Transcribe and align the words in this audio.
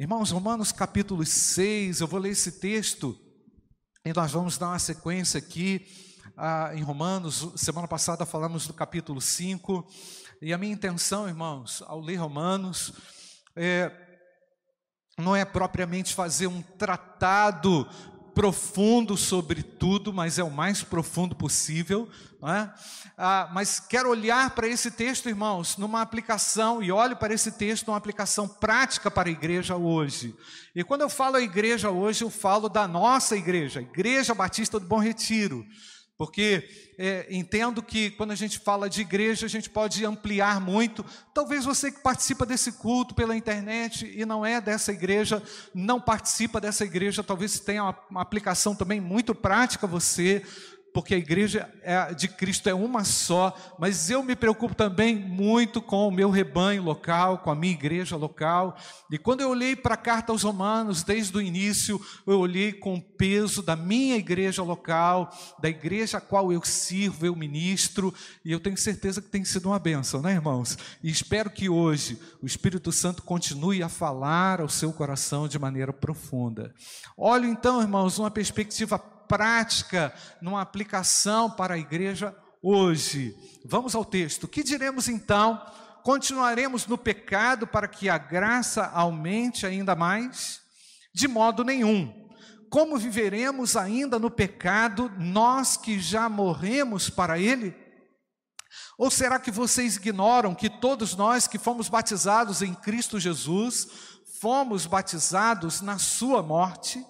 Irmãos, 0.00 0.30
Romanos 0.30 0.70
capítulo 0.70 1.26
6, 1.26 2.00
eu 2.00 2.06
vou 2.06 2.20
ler 2.20 2.30
esse 2.30 2.60
texto 2.60 3.18
e 4.04 4.12
nós 4.12 4.30
vamos 4.30 4.56
dar 4.56 4.68
uma 4.68 4.78
sequência 4.78 5.38
aqui 5.38 5.88
ah, 6.36 6.70
em 6.72 6.82
Romanos. 6.82 7.50
Semana 7.56 7.88
passada 7.88 8.24
falamos 8.24 8.64
do 8.64 8.72
capítulo 8.72 9.20
5 9.20 9.84
e 10.40 10.52
a 10.52 10.56
minha 10.56 10.72
intenção, 10.72 11.26
irmãos, 11.26 11.82
ao 11.84 11.98
ler 11.98 12.14
Romanos, 12.14 12.92
é, 13.56 13.90
não 15.18 15.34
é 15.34 15.44
propriamente 15.44 16.14
fazer 16.14 16.46
um 16.46 16.62
tratado 16.62 17.84
profundo 18.38 19.16
sobre 19.16 19.64
tudo, 19.64 20.12
mas 20.12 20.38
é 20.38 20.44
o 20.44 20.50
mais 20.50 20.84
profundo 20.84 21.34
possível. 21.34 22.08
É? 22.40 22.70
Ah, 23.16 23.50
mas 23.52 23.80
quero 23.80 24.08
olhar 24.08 24.50
para 24.50 24.68
esse 24.68 24.92
texto, 24.92 25.28
irmãos, 25.28 25.76
numa 25.76 26.00
aplicação, 26.00 26.80
e 26.80 26.92
olho 26.92 27.16
para 27.16 27.34
esse 27.34 27.50
texto 27.50 27.88
numa 27.88 27.96
aplicação 27.96 28.46
prática 28.46 29.10
para 29.10 29.28
a 29.28 29.32
igreja 29.32 29.74
hoje. 29.74 30.36
E 30.72 30.84
quando 30.84 31.00
eu 31.00 31.10
falo 31.10 31.34
a 31.34 31.42
igreja 31.42 31.90
hoje, 31.90 32.22
eu 32.22 32.30
falo 32.30 32.68
da 32.68 32.86
nossa 32.86 33.36
igreja, 33.36 33.80
Igreja 33.80 34.36
Batista 34.36 34.78
do 34.78 34.86
Bom 34.86 35.00
Retiro. 35.00 35.66
Porque 36.18 36.68
é, 36.98 37.28
entendo 37.30 37.80
que 37.80 38.10
quando 38.10 38.32
a 38.32 38.34
gente 38.34 38.58
fala 38.58 38.90
de 38.90 39.02
igreja, 39.02 39.46
a 39.46 39.48
gente 39.48 39.70
pode 39.70 40.04
ampliar 40.04 40.60
muito. 40.60 41.06
Talvez 41.32 41.64
você 41.64 41.92
que 41.92 42.00
participa 42.00 42.44
desse 42.44 42.72
culto 42.72 43.14
pela 43.14 43.36
internet 43.36 44.12
e 44.12 44.26
não 44.26 44.44
é 44.44 44.60
dessa 44.60 44.90
igreja, 44.90 45.40
não 45.72 46.00
participa 46.00 46.60
dessa 46.60 46.84
igreja, 46.84 47.22
talvez 47.22 47.60
tenha 47.60 47.84
uma, 47.84 47.98
uma 48.10 48.20
aplicação 48.20 48.74
também 48.74 49.00
muito 49.00 49.32
prática 49.32 49.86
você 49.86 50.44
porque 50.92 51.14
a 51.14 51.18
igreja 51.18 51.68
é, 51.82 52.12
de 52.14 52.28
Cristo 52.28 52.68
é 52.68 52.74
uma 52.74 53.04
só, 53.04 53.54
mas 53.78 54.10
eu 54.10 54.22
me 54.22 54.34
preocupo 54.34 54.74
também 54.74 55.14
muito 55.14 55.80
com 55.80 56.08
o 56.08 56.10
meu 56.10 56.30
rebanho 56.30 56.82
local, 56.82 57.38
com 57.38 57.50
a 57.50 57.54
minha 57.54 57.72
igreja 57.72 58.16
local. 58.16 58.76
E 59.10 59.18
quando 59.18 59.40
eu 59.40 59.50
olhei 59.50 59.76
para 59.76 59.94
a 59.94 59.98
carta 59.98 60.32
aos 60.32 60.42
Romanos, 60.42 61.02
desde 61.02 61.36
o 61.36 61.40
início, 61.40 62.00
eu 62.26 62.38
olhei 62.38 62.72
com 62.72 62.94
o 62.94 63.02
peso 63.02 63.62
da 63.62 63.76
minha 63.76 64.16
igreja 64.16 64.62
local, 64.62 65.30
da 65.60 65.68
igreja 65.68 66.18
a 66.18 66.20
qual 66.20 66.52
eu 66.52 66.64
sirvo, 66.64 67.26
eu 67.26 67.36
ministro, 67.36 68.12
e 68.44 68.50
eu 68.50 68.60
tenho 68.60 68.76
certeza 68.76 69.20
que 69.20 69.28
tem 69.28 69.44
sido 69.44 69.68
uma 69.68 69.78
bênção, 69.78 70.20
né, 70.22 70.32
irmãos? 70.32 70.76
E 71.02 71.10
espero 71.10 71.50
que 71.50 71.68
hoje 71.68 72.18
o 72.42 72.46
Espírito 72.46 72.90
Santo 72.92 73.22
continue 73.22 73.82
a 73.82 73.88
falar 73.88 74.60
ao 74.60 74.68
seu 74.68 74.92
coração 74.92 75.46
de 75.46 75.58
maneira 75.58 75.92
profunda. 75.92 76.74
Olho 77.16 77.46
então, 77.46 77.80
irmãos, 77.80 78.18
uma 78.18 78.30
perspectiva 78.30 78.98
prática, 79.28 80.12
numa 80.40 80.62
aplicação 80.62 81.50
para 81.50 81.74
a 81.74 81.78
igreja 81.78 82.34
hoje. 82.62 83.36
Vamos 83.64 83.94
ao 83.94 84.04
texto. 84.04 84.48
Que 84.48 84.62
diremos 84.62 85.08
então? 85.08 85.60
Continuaremos 86.02 86.86
no 86.86 86.96
pecado 86.96 87.66
para 87.66 87.86
que 87.86 88.08
a 88.08 88.16
graça 88.16 88.86
aumente 88.86 89.66
ainda 89.66 89.94
mais? 89.94 90.60
De 91.14 91.28
modo 91.28 91.62
nenhum. 91.62 92.26
Como 92.70 92.98
viveremos 92.98 93.76
ainda 93.76 94.18
no 94.18 94.30
pecado, 94.30 95.10
nós 95.18 95.76
que 95.76 95.98
já 95.98 96.28
morremos 96.28 97.08
para 97.10 97.38
ele? 97.38 97.74
Ou 98.96 99.10
será 99.10 99.38
que 99.38 99.50
vocês 99.50 99.96
ignoram 99.96 100.54
que 100.54 100.68
todos 100.68 101.14
nós 101.14 101.46
que 101.46 101.58
fomos 101.58 101.88
batizados 101.88 102.62
em 102.62 102.74
Cristo 102.74 103.18
Jesus, 103.18 103.88
fomos 104.40 104.86
batizados 104.86 105.80
na 105.80 105.98
sua 105.98 106.42
morte? 106.42 107.04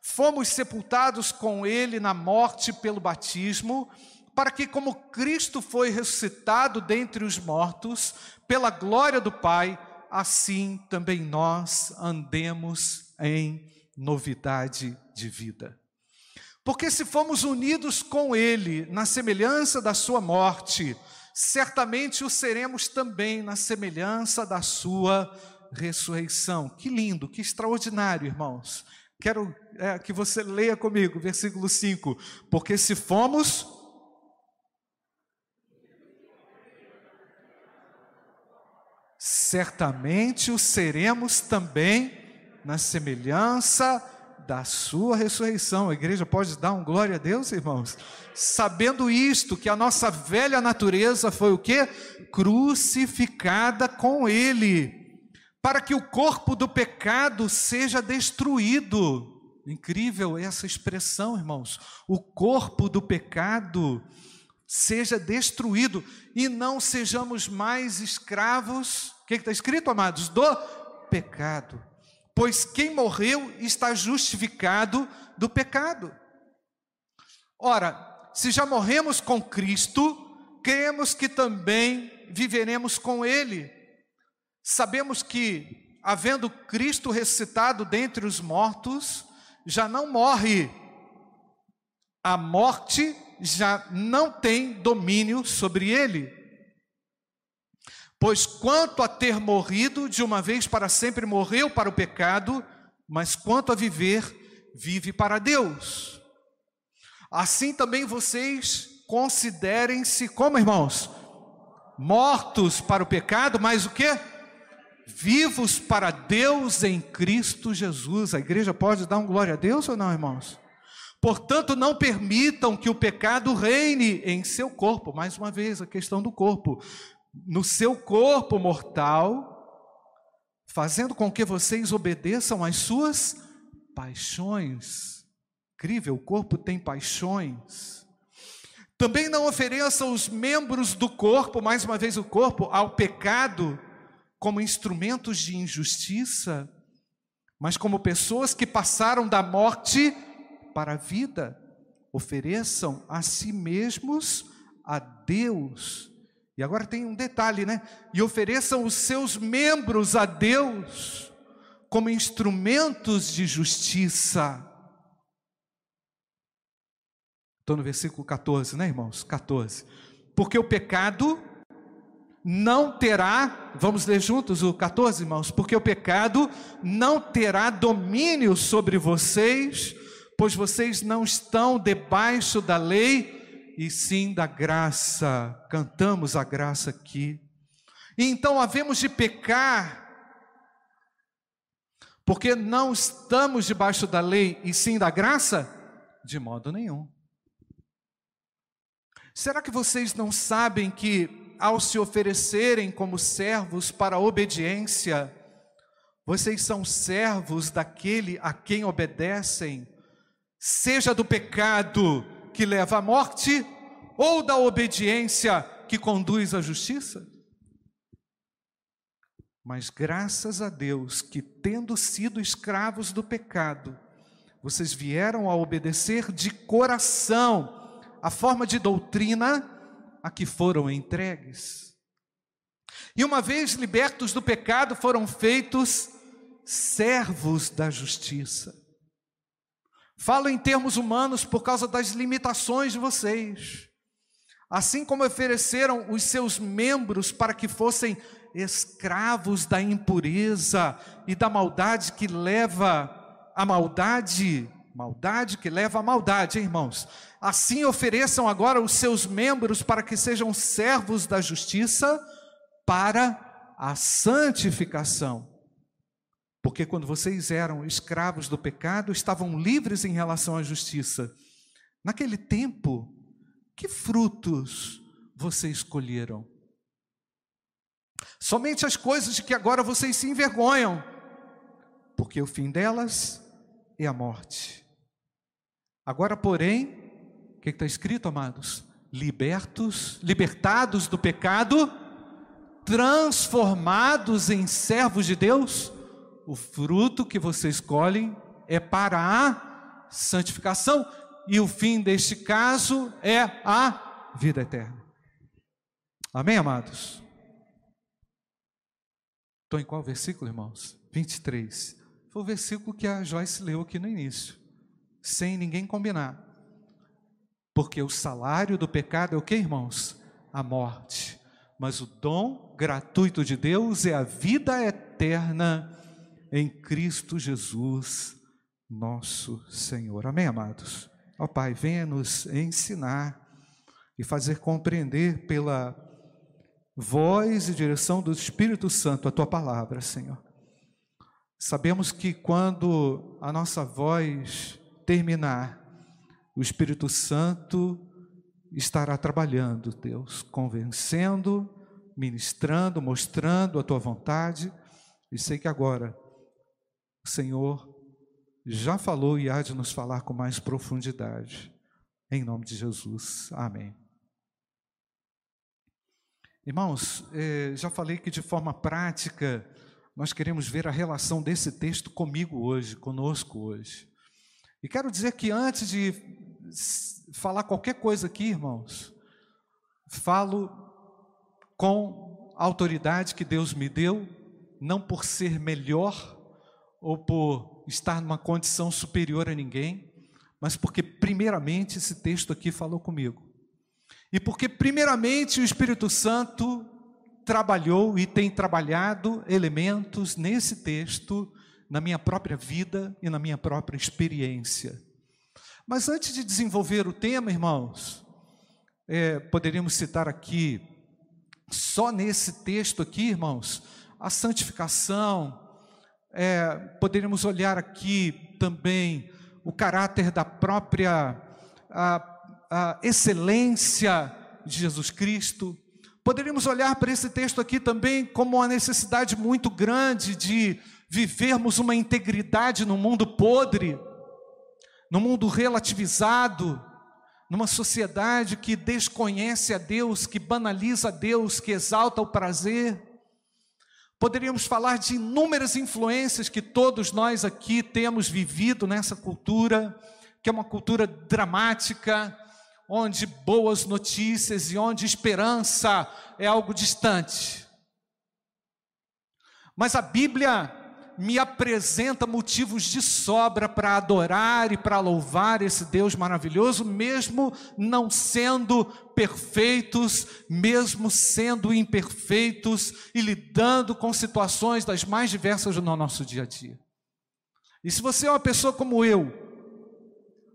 Fomos 0.00 0.48
sepultados 0.48 1.32
com 1.32 1.66
ele 1.66 2.00
na 2.00 2.14
morte 2.14 2.72
pelo 2.72 3.00
batismo, 3.00 3.90
para 4.34 4.50
que, 4.50 4.66
como 4.66 4.94
Cristo 4.94 5.60
foi 5.60 5.90
ressuscitado 5.90 6.80
dentre 6.80 7.24
os 7.24 7.38
mortos, 7.38 8.14
pela 8.46 8.70
glória 8.70 9.20
do 9.20 9.30
Pai, 9.30 9.78
assim 10.10 10.80
também 10.88 11.20
nós 11.20 11.92
andemos 11.98 13.14
em 13.20 13.70
novidade 13.96 14.96
de 15.14 15.28
vida. 15.28 15.78
Porque 16.64 16.90
se 16.90 17.04
fomos 17.04 17.44
unidos 17.44 18.02
com 18.02 18.34
Ele 18.34 18.86
na 18.86 19.04
semelhança 19.06 19.80
da 19.80 19.94
Sua 19.94 20.20
morte, 20.20 20.96
certamente 21.34 22.24
o 22.24 22.30
seremos 22.30 22.88
também 22.88 23.42
na 23.42 23.56
semelhança 23.56 24.44
da 24.46 24.62
Sua 24.62 25.30
ressurreição. 25.72 26.68
Que 26.68 26.88
lindo, 26.88 27.28
que 27.28 27.40
extraordinário, 27.40 28.26
irmãos. 28.26 28.84
Quero 29.20 29.54
é, 29.76 29.98
que 29.98 30.14
você 30.14 30.42
leia 30.42 30.74
comigo, 30.74 31.20
versículo 31.20 31.68
5. 31.68 32.16
Porque 32.50 32.78
se 32.78 32.94
fomos. 32.94 33.66
Certamente 39.18 40.50
o 40.50 40.58
seremos 40.58 41.40
também 41.40 42.18
na 42.64 42.78
semelhança 42.78 44.02
da 44.46 44.64
sua 44.64 45.16
ressurreição. 45.16 45.90
A 45.90 45.92
igreja 45.92 46.24
pode 46.24 46.56
dar 46.56 46.72
um 46.72 46.82
glória 46.82 47.16
a 47.16 47.18
Deus, 47.18 47.52
irmãos? 47.52 47.98
Sabendo 48.34 49.10
isto, 49.10 49.56
que 49.56 49.68
a 49.68 49.76
nossa 49.76 50.10
velha 50.10 50.62
natureza 50.62 51.30
foi 51.30 51.52
o 51.52 51.58
que? 51.58 51.86
Crucificada 52.32 53.86
com 53.86 54.26
ele 54.26 54.99
para 55.62 55.80
que 55.80 55.94
o 55.94 56.02
corpo 56.02 56.56
do 56.56 56.68
pecado 56.68 57.48
seja 57.48 58.00
destruído. 58.00 59.60
Incrível 59.66 60.38
essa 60.38 60.66
expressão, 60.66 61.36
irmãos. 61.36 61.78
O 62.08 62.18
corpo 62.18 62.88
do 62.88 63.02
pecado 63.02 64.02
seja 64.66 65.18
destruído 65.18 66.02
e 66.34 66.48
não 66.48 66.80
sejamos 66.80 67.46
mais 67.46 68.00
escravos. 68.00 69.10
O 69.22 69.26
que 69.26 69.34
está 69.34 69.52
escrito, 69.52 69.90
amados? 69.90 70.28
Do 70.28 70.56
pecado. 71.10 71.82
Pois 72.34 72.64
quem 72.64 72.94
morreu 72.94 73.52
está 73.58 73.94
justificado 73.94 75.06
do 75.36 75.48
pecado. 75.48 76.14
Ora, 77.58 78.30
se 78.32 78.50
já 78.50 78.64
morremos 78.64 79.20
com 79.20 79.42
Cristo, 79.42 80.16
cremos 80.64 81.12
que 81.12 81.28
também 81.28 82.28
viveremos 82.30 82.96
com 82.96 83.26
Ele 83.26 83.79
Sabemos 84.62 85.22
que, 85.22 85.98
havendo 86.02 86.50
Cristo 86.50 87.10
ressuscitado 87.10 87.84
dentre 87.84 88.26
os 88.26 88.40
mortos, 88.40 89.24
já 89.66 89.88
não 89.88 90.10
morre, 90.10 90.70
a 92.22 92.36
morte 92.36 93.16
já 93.40 93.86
não 93.90 94.30
tem 94.30 94.74
domínio 94.74 95.44
sobre 95.44 95.90
ele. 95.90 96.30
Pois 98.18 98.44
quanto 98.44 99.02
a 99.02 99.08
ter 99.08 99.40
morrido, 99.40 100.08
de 100.08 100.22
uma 100.22 100.42
vez 100.42 100.66
para 100.66 100.88
sempre 100.88 101.24
morreu 101.24 101.70
para 101.70 101.88
o 101.88 101.92
pecado, 101.92 102.64
mas 103.08 103.34
quanto 103.34 103.72
a 103.72 103.74
viver, 103.74 104.22
vive 104.74 105.12
para 105.12 105.38
Deus. 105.38 106.20
Assim 107.30 107.72
também 107.72 108.04
vocês 108.04 108.88
considerem-se 109.06 110.28
como 110.28 110.58
irmãos, 110.58 111.10
mortos 111.98 112.80
para 112.80 113.02
o 113.02 113.06
pecado, 113.06 113.58
mas 113.58 113.86
o 113.86 113.90
que? 113.90 114.06
Vivos 115.14 115.78
para 115.78 116.10
Deus 116.10 116.82
em 116.82 117.00
Cristo 117.00 117.74
Jesus. 117.74 118.34
A 118.34 118.38
igreja 118.38 118.72
pode 118.72 119.06
dar 119.06 119.18
um 119.18 119.26
glória 119.26 119.54
a 119.54 119.56
Deus 119.56 119.88
ou 119.88 119.96
não, 119.96 120.12
irmãos? 120.12 120.58
Portanto, 121.20 121.76
não 121.76 121.94
permitam 121.94 122.76
que 122.76 122.88
o 122.88 122.94
pecado 122.94 123.52
reine 123.52 124.22
em 124.24 124.42
seu 124.42 124.70
corpo. 124.70 125.12
Mais 125.12 125.36
uma 125.36 125.50
vez, 125.50 125.82
a 125.82 125.86
questão 125.86 126.22
do 126.22 126.32
corpo. 126.32 126.82
No 127.46 127.62
seu 127.62 127.94
corpo 127.94 128.58
mortal, 128.58 129.50
fazendo 130.66 131.14
com 131.14 131.30
que 131.30 131.44
vocês 131.44 131.92
obedeçam 131.92 132.64
às 132.64 132.76
suas 132.76 133.36
paixões. 133.94 135.26
Incrível, 135.74 136.14
o 136.14 136.18
corpo 136.18 136.56
tem 136.56 136.78
paixões. 136.78 138.06
Também 138.96 139.28
não 139.28 139.46
ofereçam 139.46 140.12
os 140.12 140.28
membros 140.28 140.94
do 140.94 141.08
corpo, 141.08 141.62
mais 141.62 141.84
uma 141.84 141.96
vez 141.96 142.16
o 142.16 142.24
corpo, 142.24 142.64
ao 142.72 142.90
pecado 142.90 143.78
como 144.40 144.60
instrumentos 144.60 145.38
de 145.38 145.54
injustiça, 145.54 146.66
mas 147.58 147.76
como 147.76 148.00
pessoas 148.00 148.54
que 148.54 148.66
passaram 148.66 149.28
da 149.28 149.42
morte 149.42 150.16
para 150.74 150.94
a 150.94 150.96
vida, 150.96 151.60
ofereçam 152.10 153.04
a 153.06 153.20
si 153.20 153.52
mesmos 153.52 154.46
a 154.82 154.98
Deus. 154.98 156.10
E 156.56 156.62
agora 156.62 156.86
tem 156.86 157.04
um 157.04 157.14
detalhe, 157.14 157.66
né? 157.66 157.82
E 158.14 158.22
ofereçam 158.22 158.84
os 158.84 158.94
seus 158.94 159.36
membros 159.36 160.16
a 160.16 160.24
Deus 160.24 161.30
como 161.90 162.08
instrumentos 162.08 163.30
de 163.30 163.46
justiça. 163.46 164.66
Estou 167.60 167.76
no 167.76 167.82
versículo 167.82 168.24
14, 168.24 168.74
né, 168.76 168.86
irmãos? 168.86 169.22
14. 169.22 169.84
Porque 170.34 170.58
o 170.58 170.64
pecado 170.64 171.38
não 172.44 172.96
terá, 172.96 173.72
vamos 173.74 174.06
ler 174.06 174.20
juntos 174.20 174.62
o 174.62 174.72
14, 174.72 175.22
irmãos, 175.22 175.50
porque 175.50 175.76
o 175.76 175.80
pecado 175.80 176.50
não 176.82 177.20
terá 177.20 177.70
domínio 177.70 178.56
sobre 178.56 178.96
vocês, 178.96 179.94
pois 180.38 180.54
vocês 180.54 181.02
não 181.02 181.22
estão 181.22 181.78
debaixo 181.78 182.60
da 182.60 182.76
lei, 182.76 183.40
e 183.80 183.90
sim 183.90 184.34
da 184.34 184.46
graça. 184.46 185.58
Cantamos 185.70 186.36
a 186.36 186.44
graça 186.44 186.90
aqui. 186.90 187.40
Então 188.18 188.60
havemos 188.60 188.98
de 188.98 189.08
pecar, 189.08 190.08
Porque 192.26 192.54
não 192.54 192.92
estamos 192.92 193.66
debaixo 193.66 194.06
da 194.06 194.20
lei 194.20 194.60
e 194.62 194.72
sim 194.72 194.98
da 194.98 195.10
graça? 195.10 195.68
De 196.24 196.38
modo 196.38 196.70
nenhum. 196.70 197.10
Será 199.34 199.60
que 199.62 199.70
vocês 199.70 200.14
não 200.14 200.30
sabem 200.30 200.90
que, 200.90 201.26
ao 201.60 201.78
se 201.78 201.98
oferecerem 201.98 202.90
como 202.90 203.18
servos 203.18 203.90
para 203.90 204.16
a 204.16 204.18
obediência, 204.18 205.32
vocês 206.26 206.62
são 206.62 206.84
servos 206.84 207.70
daquele 207.70 208.38
a 208.42 208.52
quem 208.52 208.84
obedecem, 208.84 209.86
seja 210.58 211.14
do 211.14 211.24
pecado 211.24 212.24
que 212.52 212.64
leva 212.64 212.98
à 212.98 213.02
morte, 213.02 213.64
ou 214.16 214.42
da 214.42 214.56
obediência 214.56 215.62
que 215.88 215.98
conduz 215.98 216.54
à 216.54 216.60
justiça? 216.60 217.26
Mas 219.64 219.90
graças 219.90 220.60
a 220.60 220.68
Deus 220.68 221.22
que, 221.22 221.40
tendo 221.40 221.96
sido 221.96 222.40
escravos 222.40 223.12
do 223.12 223.22
pecado, 223.22 223.98
vocês 224.62 224.92
vieram 224.92 225.50
a 225.50 225.54
obedecer 225.54 226.30
de 226.32 226.50
coração 226.50 228.00
a 228.22 228.30
forma 228.30 228.66
de 228.66 228.78
doutrina 228.78 229.79
a 230.22 230.30
que 230.30 230.44
foram 230.44 230.90
entregues. 230.90 231.94
E 233.16 233.24
uma 233.24 233.40
vez 233.40 233.72
libertos 233.72 234.32
do 234.32 234.42
pecado, 234.42 234.94
foram 234.94 235.26
feitos 235.26 236.10
servos 236.64 237.70
da 237.70 237.90
justiça. 237.90 238.74
Falo 240.16 240.48
em 240.48 240.58
termos 240.58 240.96
humanos 240.96 241.44
por 241.44 241.62
causa 241.62 241.88
das 241.88 242.10
limitações 242.10 242.92
de 242.92 242.98
vocês. 242.98 243.88
Assim 244.68 245.04
como 245.04 245.24
ofereceram 245.24 246.10
os 246.12 246.22
seus 246.22 246.58
membros 246.58 247.32
para 247.32 247.54
que 247.54 247.66
fossem 247.66 248.16
escravos 248.54 249.66
da 249.66 249.80
impureza 249.80 250.98
e 251.26 251.34
da 251.34 251.48
maldade 251.48 252.12
que 252.12 252.26
leva 252.26 253.16
a 253.56 253.64
maldade, 253.64 254.70
maldade 254.94 255.58
que 255.58 255.70
leva 255.70 255.98
a 255.98 256.02
maldade, 256.02 256.58
hein, 256.58 256.64
irmãos. 256.64 257.06
Assim 257.40 257.84
ofereçam 257.84 258.48
agora 258.48 258.80
os 258.80 258.92
seus 258.92 259.26
membros 259.26 259.82
para 259.82 260.02
que 260.02 260.16
sejam 260.16 260.52
servos 260.52 261.26
da 261.26 261.40
justiça 261.40 262.20
para 262.86 263.74
a 263.78 263.94
santificação. 263.94 265.48
Porque 266.62 266.84
quando 266.84 267.06
vocês 267.06 267.50
eram 267.50 267.86
escravos 267.86 268.48
do 268.48 268.58
pecado, 268.58 269.12
estavam 269.12 269.58
livres 269.58 270.04
em 270.04 270.12
relação 270.12 270.56
à 270.56 270.62
justiça. 270.62 271.34
Naquele 272.04 272.36
tempo, 272.36 273.14
que 273.74 273.88
frutos 273.88 275.00
vocês 275.34 275.78
escolheram? 275.78 276.46
Somente 278.38 278.84
as 278.84 278.96
coisas 278.96 279.34
de 279.34 279.42
que 279.42 279.54
agora 279.54 279.82
vocês 279.82 280.16
se 280.16 280.28
envergonham, 280.28 281.02
porque 282.16 282.42
o 282.42 282.46
fim 282.46 282.70
delas 282.70 283.40
é 284.04 284.08
a 284.08 284.12
morte. 284.12 284.84
Agora, 286.06 286.36
porém, 286.36 286.86
o 287.56 287.60
que 287.60 287.70
está 287.70 287.84
escrito, 287.84 288.28
amados? 288.28 288.84
Libertos, 289.12 290.18
libertados 290.22 291.06
do 291.06 291.18
pecado, 291.18 291.92
transformados 292.84 294.48
em 294.48 294.66
servos 294.66 295.26
de 295.26 295.36
Deus, 295.36 295.92
o 296.46 296.56
fruto 296.56 297.26
que 297.26 297.38
vocês 297.38 297.76
escolhem 297.76 298.36
é 298.66 298.80
para 298.80 299.18
a 299.18 300.08
santificação, 300.10 301.06
e 301.46 301.60
o 301.60 301.66
fim 301.66 302.00
deste 302.00 302.36
caso 302.36 303.12
é 303.22 303.40
a 303.64 304.32
vida 304.36 304.62
eterna. 304.62 305.04
Amém, 306.32 306.56
amados? 306.56 307.22
Estou 309.64 309.78
em 309.78 309.84
qual 309.84 310.02
versículo, 310.02 310.50
irmãos? 310.50 310.96
23. 311.12 311.99
Foi 312.30 312.42
o 312.42 312.44
versículo 312.44 312.96
que 312.96 313.06
a 313.06 313.24
Joyce 313.24 313.62
leu 313.62 313.80
aqui 313.80 313.98
no 313.98 314.08
início, 314.08 314.54
sem 315.20 315.58
ninguém 315.58 315.86
combinar. 315.86 316.46
Porque 317.74 318.00
o 318.00 318.08
salário 318.08 318.78
do 318.78 318.88
pecado 318.88 319.34
é 319.34 319.38
o 319.38 319.42
que, 319.42 319.56
irmãos? 319.56 320.20
A 320.52 320.62
morte. 320.62 321.40
Mas 321.78 322.00
o 322.00 322.06
dom 322.06 322.74
gratuito 322.78 323.44
de 323.44 323.56
Deus 323.56 324.06
é 324.06 324.14
a 324.14 324.22
vida 324.22 324.84
eterna 324.84 325.90
em 326.52 326.68
Cristo 326.68 327.38
Jesus, 327.38 328.36
nosso 328.88 329.64
Senhor. 329.70 330.26
Amém, 330.26 330.46
amados? 330.46 331.10
Ó 331.38 331.48
Pai, 331.48 331.74
venha 331.74 332.06
nos 332.06 332.46
ensinar 332.46 333.40
e 334.18 334.22
fazer 334.22 334.58
compreender 334.58 335.46
pela 335.46 335.96
voz 336.96 337.68
e 337.68 337.74
direção 337.74 338.20
do 338.20 338.30
Espírito 338.30 338.90
Santo 338.90 339.26
a 339.26 339.32
tua 339.32 339.46
palavra, 339.46 340.00
Senhor. 340.00 340.49
Sabemos 341.62 342.10
que 342.10 342.32
quando 342.32 343.36
a 343.38 343.52
nossa 343.52 343.84
voz 343.84 344.80
terminar, 345.04 345.78
o 346.56 346.62
Espírito 346.62 347.06
Santo 347.06 348.00
estará 348.72 349.18
trabalhando, 349.18 349.94
Deus, 349.94 350.40
convencendo, 350.40 351.68
ministrando, 352.16 353.02
mostrando 353.02 353.78
a 353.78 353.82
tua 353.82 353.98
vontade, 353.98 354.72
e 355.30 355.38
sei 355.38 355.58
que 355.58 355.68
agora 355.68 356.16
o 357.22 357.28
Senhor 357.28 357.94
já 358.64 358.96
falou 358.96 359.38
e 359.38 359.50
há 359.50 359.60
de 359.60 359.74
nos 359.74 359.92
falar 359.92 360.22
com 360.22 360.32
mais 360.32 360.58
profundidade. 360.58 361.70
Em 362.30 362.42
nome 362.42 362.64
de 362.64 362.74
Jesus. 362.74 363.50
Amém. 363.52 363.94
Irmãos, 366.66 367.22
eh, 367.34 367.74
já 367.76 367.90
falei 367.90 368.16
que 368.16 368.30
de 368.30 368.40
forma 368.40 368.72
prática 368.72 369.68
nós 370.16 370.32
queremos 370.32 370.68
ver 370.68 370.86
a 370.86 370.90
relação 370.90 371.42
desse 371.42 371.72
texto 371.72 372.10
comigo 372.10 372.64
hoje, 372.66 372.96
conosco 372.96 373.60
hoje. 373.60 374.08
E 374.82 374.88
quero 374.88 375.10
dizer 375.10 375.32
que 375.32 375.50
antes 375.50 375.88
de 375.88 376.14
falar 377.32 377.64
qualquer 377.64 377.94
coisa 377.94 378.26
aqui, 378.26 378.44
irmãos, 378.44 379.12
falo 380.08 380.70
com 381.76 382.52
a 382.56 382.64
autoridade 382.64 383.34
que 383.34 383.44
Deus 383.44 383.72
me 383.72 383.88
deu, 383.88 384.28
não 384.80 385.00
por 385.00 385.24
ser 385.24 385.58
melhor 385.58 386.38
ou 387.00 387.16
por 387.16 387.84
estar 387.86 388.20
numa 388.20 388.38
condição 388.38 388.90
superior 388.90 389.48
a 389.48 389.54
ninguém, 389.54 390.12
mas 390.60 390.76
porque, 390.76 391.02
primeiramente, 391.02 391.96
esse 391.96 392.16
texto 392.16 392.52
aqui 392.52 392.70
falou 392.70 393.00
comigo. 393.00 393.42
E 394.32 394.38
porque, 394.38 394.68
primeiramente, 394.68 395.60
o 395.60 395.64
Espírito 395.64 396.10
Santo 396.10 396.86
trabalhou 397.44 398.18
e 398.18 398.26
tem 398.26 398.50
trabalhado 398.50 399.44
elementos 399.48 400.36
nesse 400.36 400.76
texto 400.76 401.52
na 401.88 402.00
minha 402.00 402.18
própria 402.18 402.56
vida 402.56 403.16
e 403.20 403.28
na 403.28 403.38
minha 403.38 403.58
própria 403.58 403.96
experiência. 403.96 405.00
Mas 405.86 406.08
antes 406.08 406.32
de 406.32 406.44
desenvolver 406.44 407.08
o 407.08 407.12
tema, 407.12 407.50
irmãos, 407.50 408.24
é, 409.08 409.40
poderíamos 409.40 409.94
citar 409.94 410.28
aqui, 410.28 410.80
só 411.68 412.12
nesse 412.12 412.64
texto 412.64 413.02
aqui, 413.02 413.30
irmãos, 413.30 413.82
a 414.18 414.30
santificação, 414.30 415.58
é, 416.32 416.76
poderíamos 417.00 417.44
olhar 417.44 417.76
aqui 417.76 418.56
também 418.60 419.30
o 419.64 419.72
caráter 419.72 420.30
da 420.30 420.44
própria 420.44 421.40
a, 421.90 422.38
a 422.70 423.00
excelência 423.02 424.32
de 424.64 424.78
Jesus 424.78 425.10
Cristo. 425.10 425.76
Poderíamos 426.22 426.66
olhar 426.66 426.94
para 426.96 427.10
esse 427.10 427.30
texto 427.30 427.60
aqui 427.60 427.80
também 427.80 428.26
como 428.26 428.58
uma 428.58 428.68
necessidade 428.68 429.36
muito 429.36 429.70
grande 429.70 430.36
de 430.36 430.78
vivermos 431.08 431.78
uma 431.78 431.94
integridade 431.94 432.84
no 432.84 432.96
mundo 432.96 433.26
podre, 433.26 433.98
no 435.10 435.18
mundo 435.18 435.48
relativizado, 435.48 436.80
numa 437.50 437.66
sociedade 437.66 438.56
que 438.56 438.76
desconhece 438.76 439.72
a 439.74 439.78
Deus, 439.78 440.26
que 440.26 440.38
banaliza 440.38 441.08
a 441.08 441.10
Deus, 441.10 441.58
que 441.58 441.72
exalta 441.72 442.20
o 442.20 442.26
prazer. 442.26 443.02
Poderíamos 444.20 444.66
falar 444.66 444.98
de 444.98 445.14
inúmeras 445.14 445.74
influências 445.74 446.50
que 446.50 446.60
todos 446.60 447.10
nós 447.10 447.44
aqui 447.44 447.82
temos 447.82 448.28
vivido 448.28 448.86
nessa 448.86 449.16
cultura, 449.16 449.98
que 450.42 450.50
é 450.50 450.52
uma 450.52 450.62
cultura 450.62 451.06
dramática, 451.06 452.38
onde 452.90 453.24
boas 453.24 453.86
notícias 453.86 454.72
e 454.72 454.76
onde 454.76 455.06
esperança 455.06 456.10
é 456.36 456.46
algo 456.46 456.74
distante. 456.74 457.64
Mas 459.76 459.94
a 459.94 460.02
Bíblia 460.02 460.76
me 461.16 461.38
apresenta 461.38 462.26
motivos 462.26 462.82
de 462.82 463.00
sobra 463.00 463.68
para 463.68 463.96
adorar 463.96 464.72
e 464.72 464.76
para 464.76 464.98
louvar 465.00 465.62
esse 465.62 465.84
Deus 465.84 466.16
maravilhoso, 466.16 466.84
mesmo 466.84 467.52
não 467.78 468.10
sendo 468.10 468.84
perfeitos, 469.14 470.26
mesmo 470.48 471.10
sendo 471.10 471.72
imperfeitos 471.72 473.10
e 473.14 473.20
lidando 473.20 473.94
com 473.94 474.12
situações 474.12 474.84
das 474.84 475.04
mais 475.04 475.30
diversas 475.30 475.76
no 475.76 475.94
nosso 475.94 476.24
dia 476.24 476.42
a 476.42 476.46
dia. 476.46 476.78
E 477.84 477.90
se 477.90 478.02
você 478.02 478.26
é 478.26 478.30
uma 478.30 478.40
pessoa 478.40 478.72
como 478.72 479.04
eu, 479.04 479.49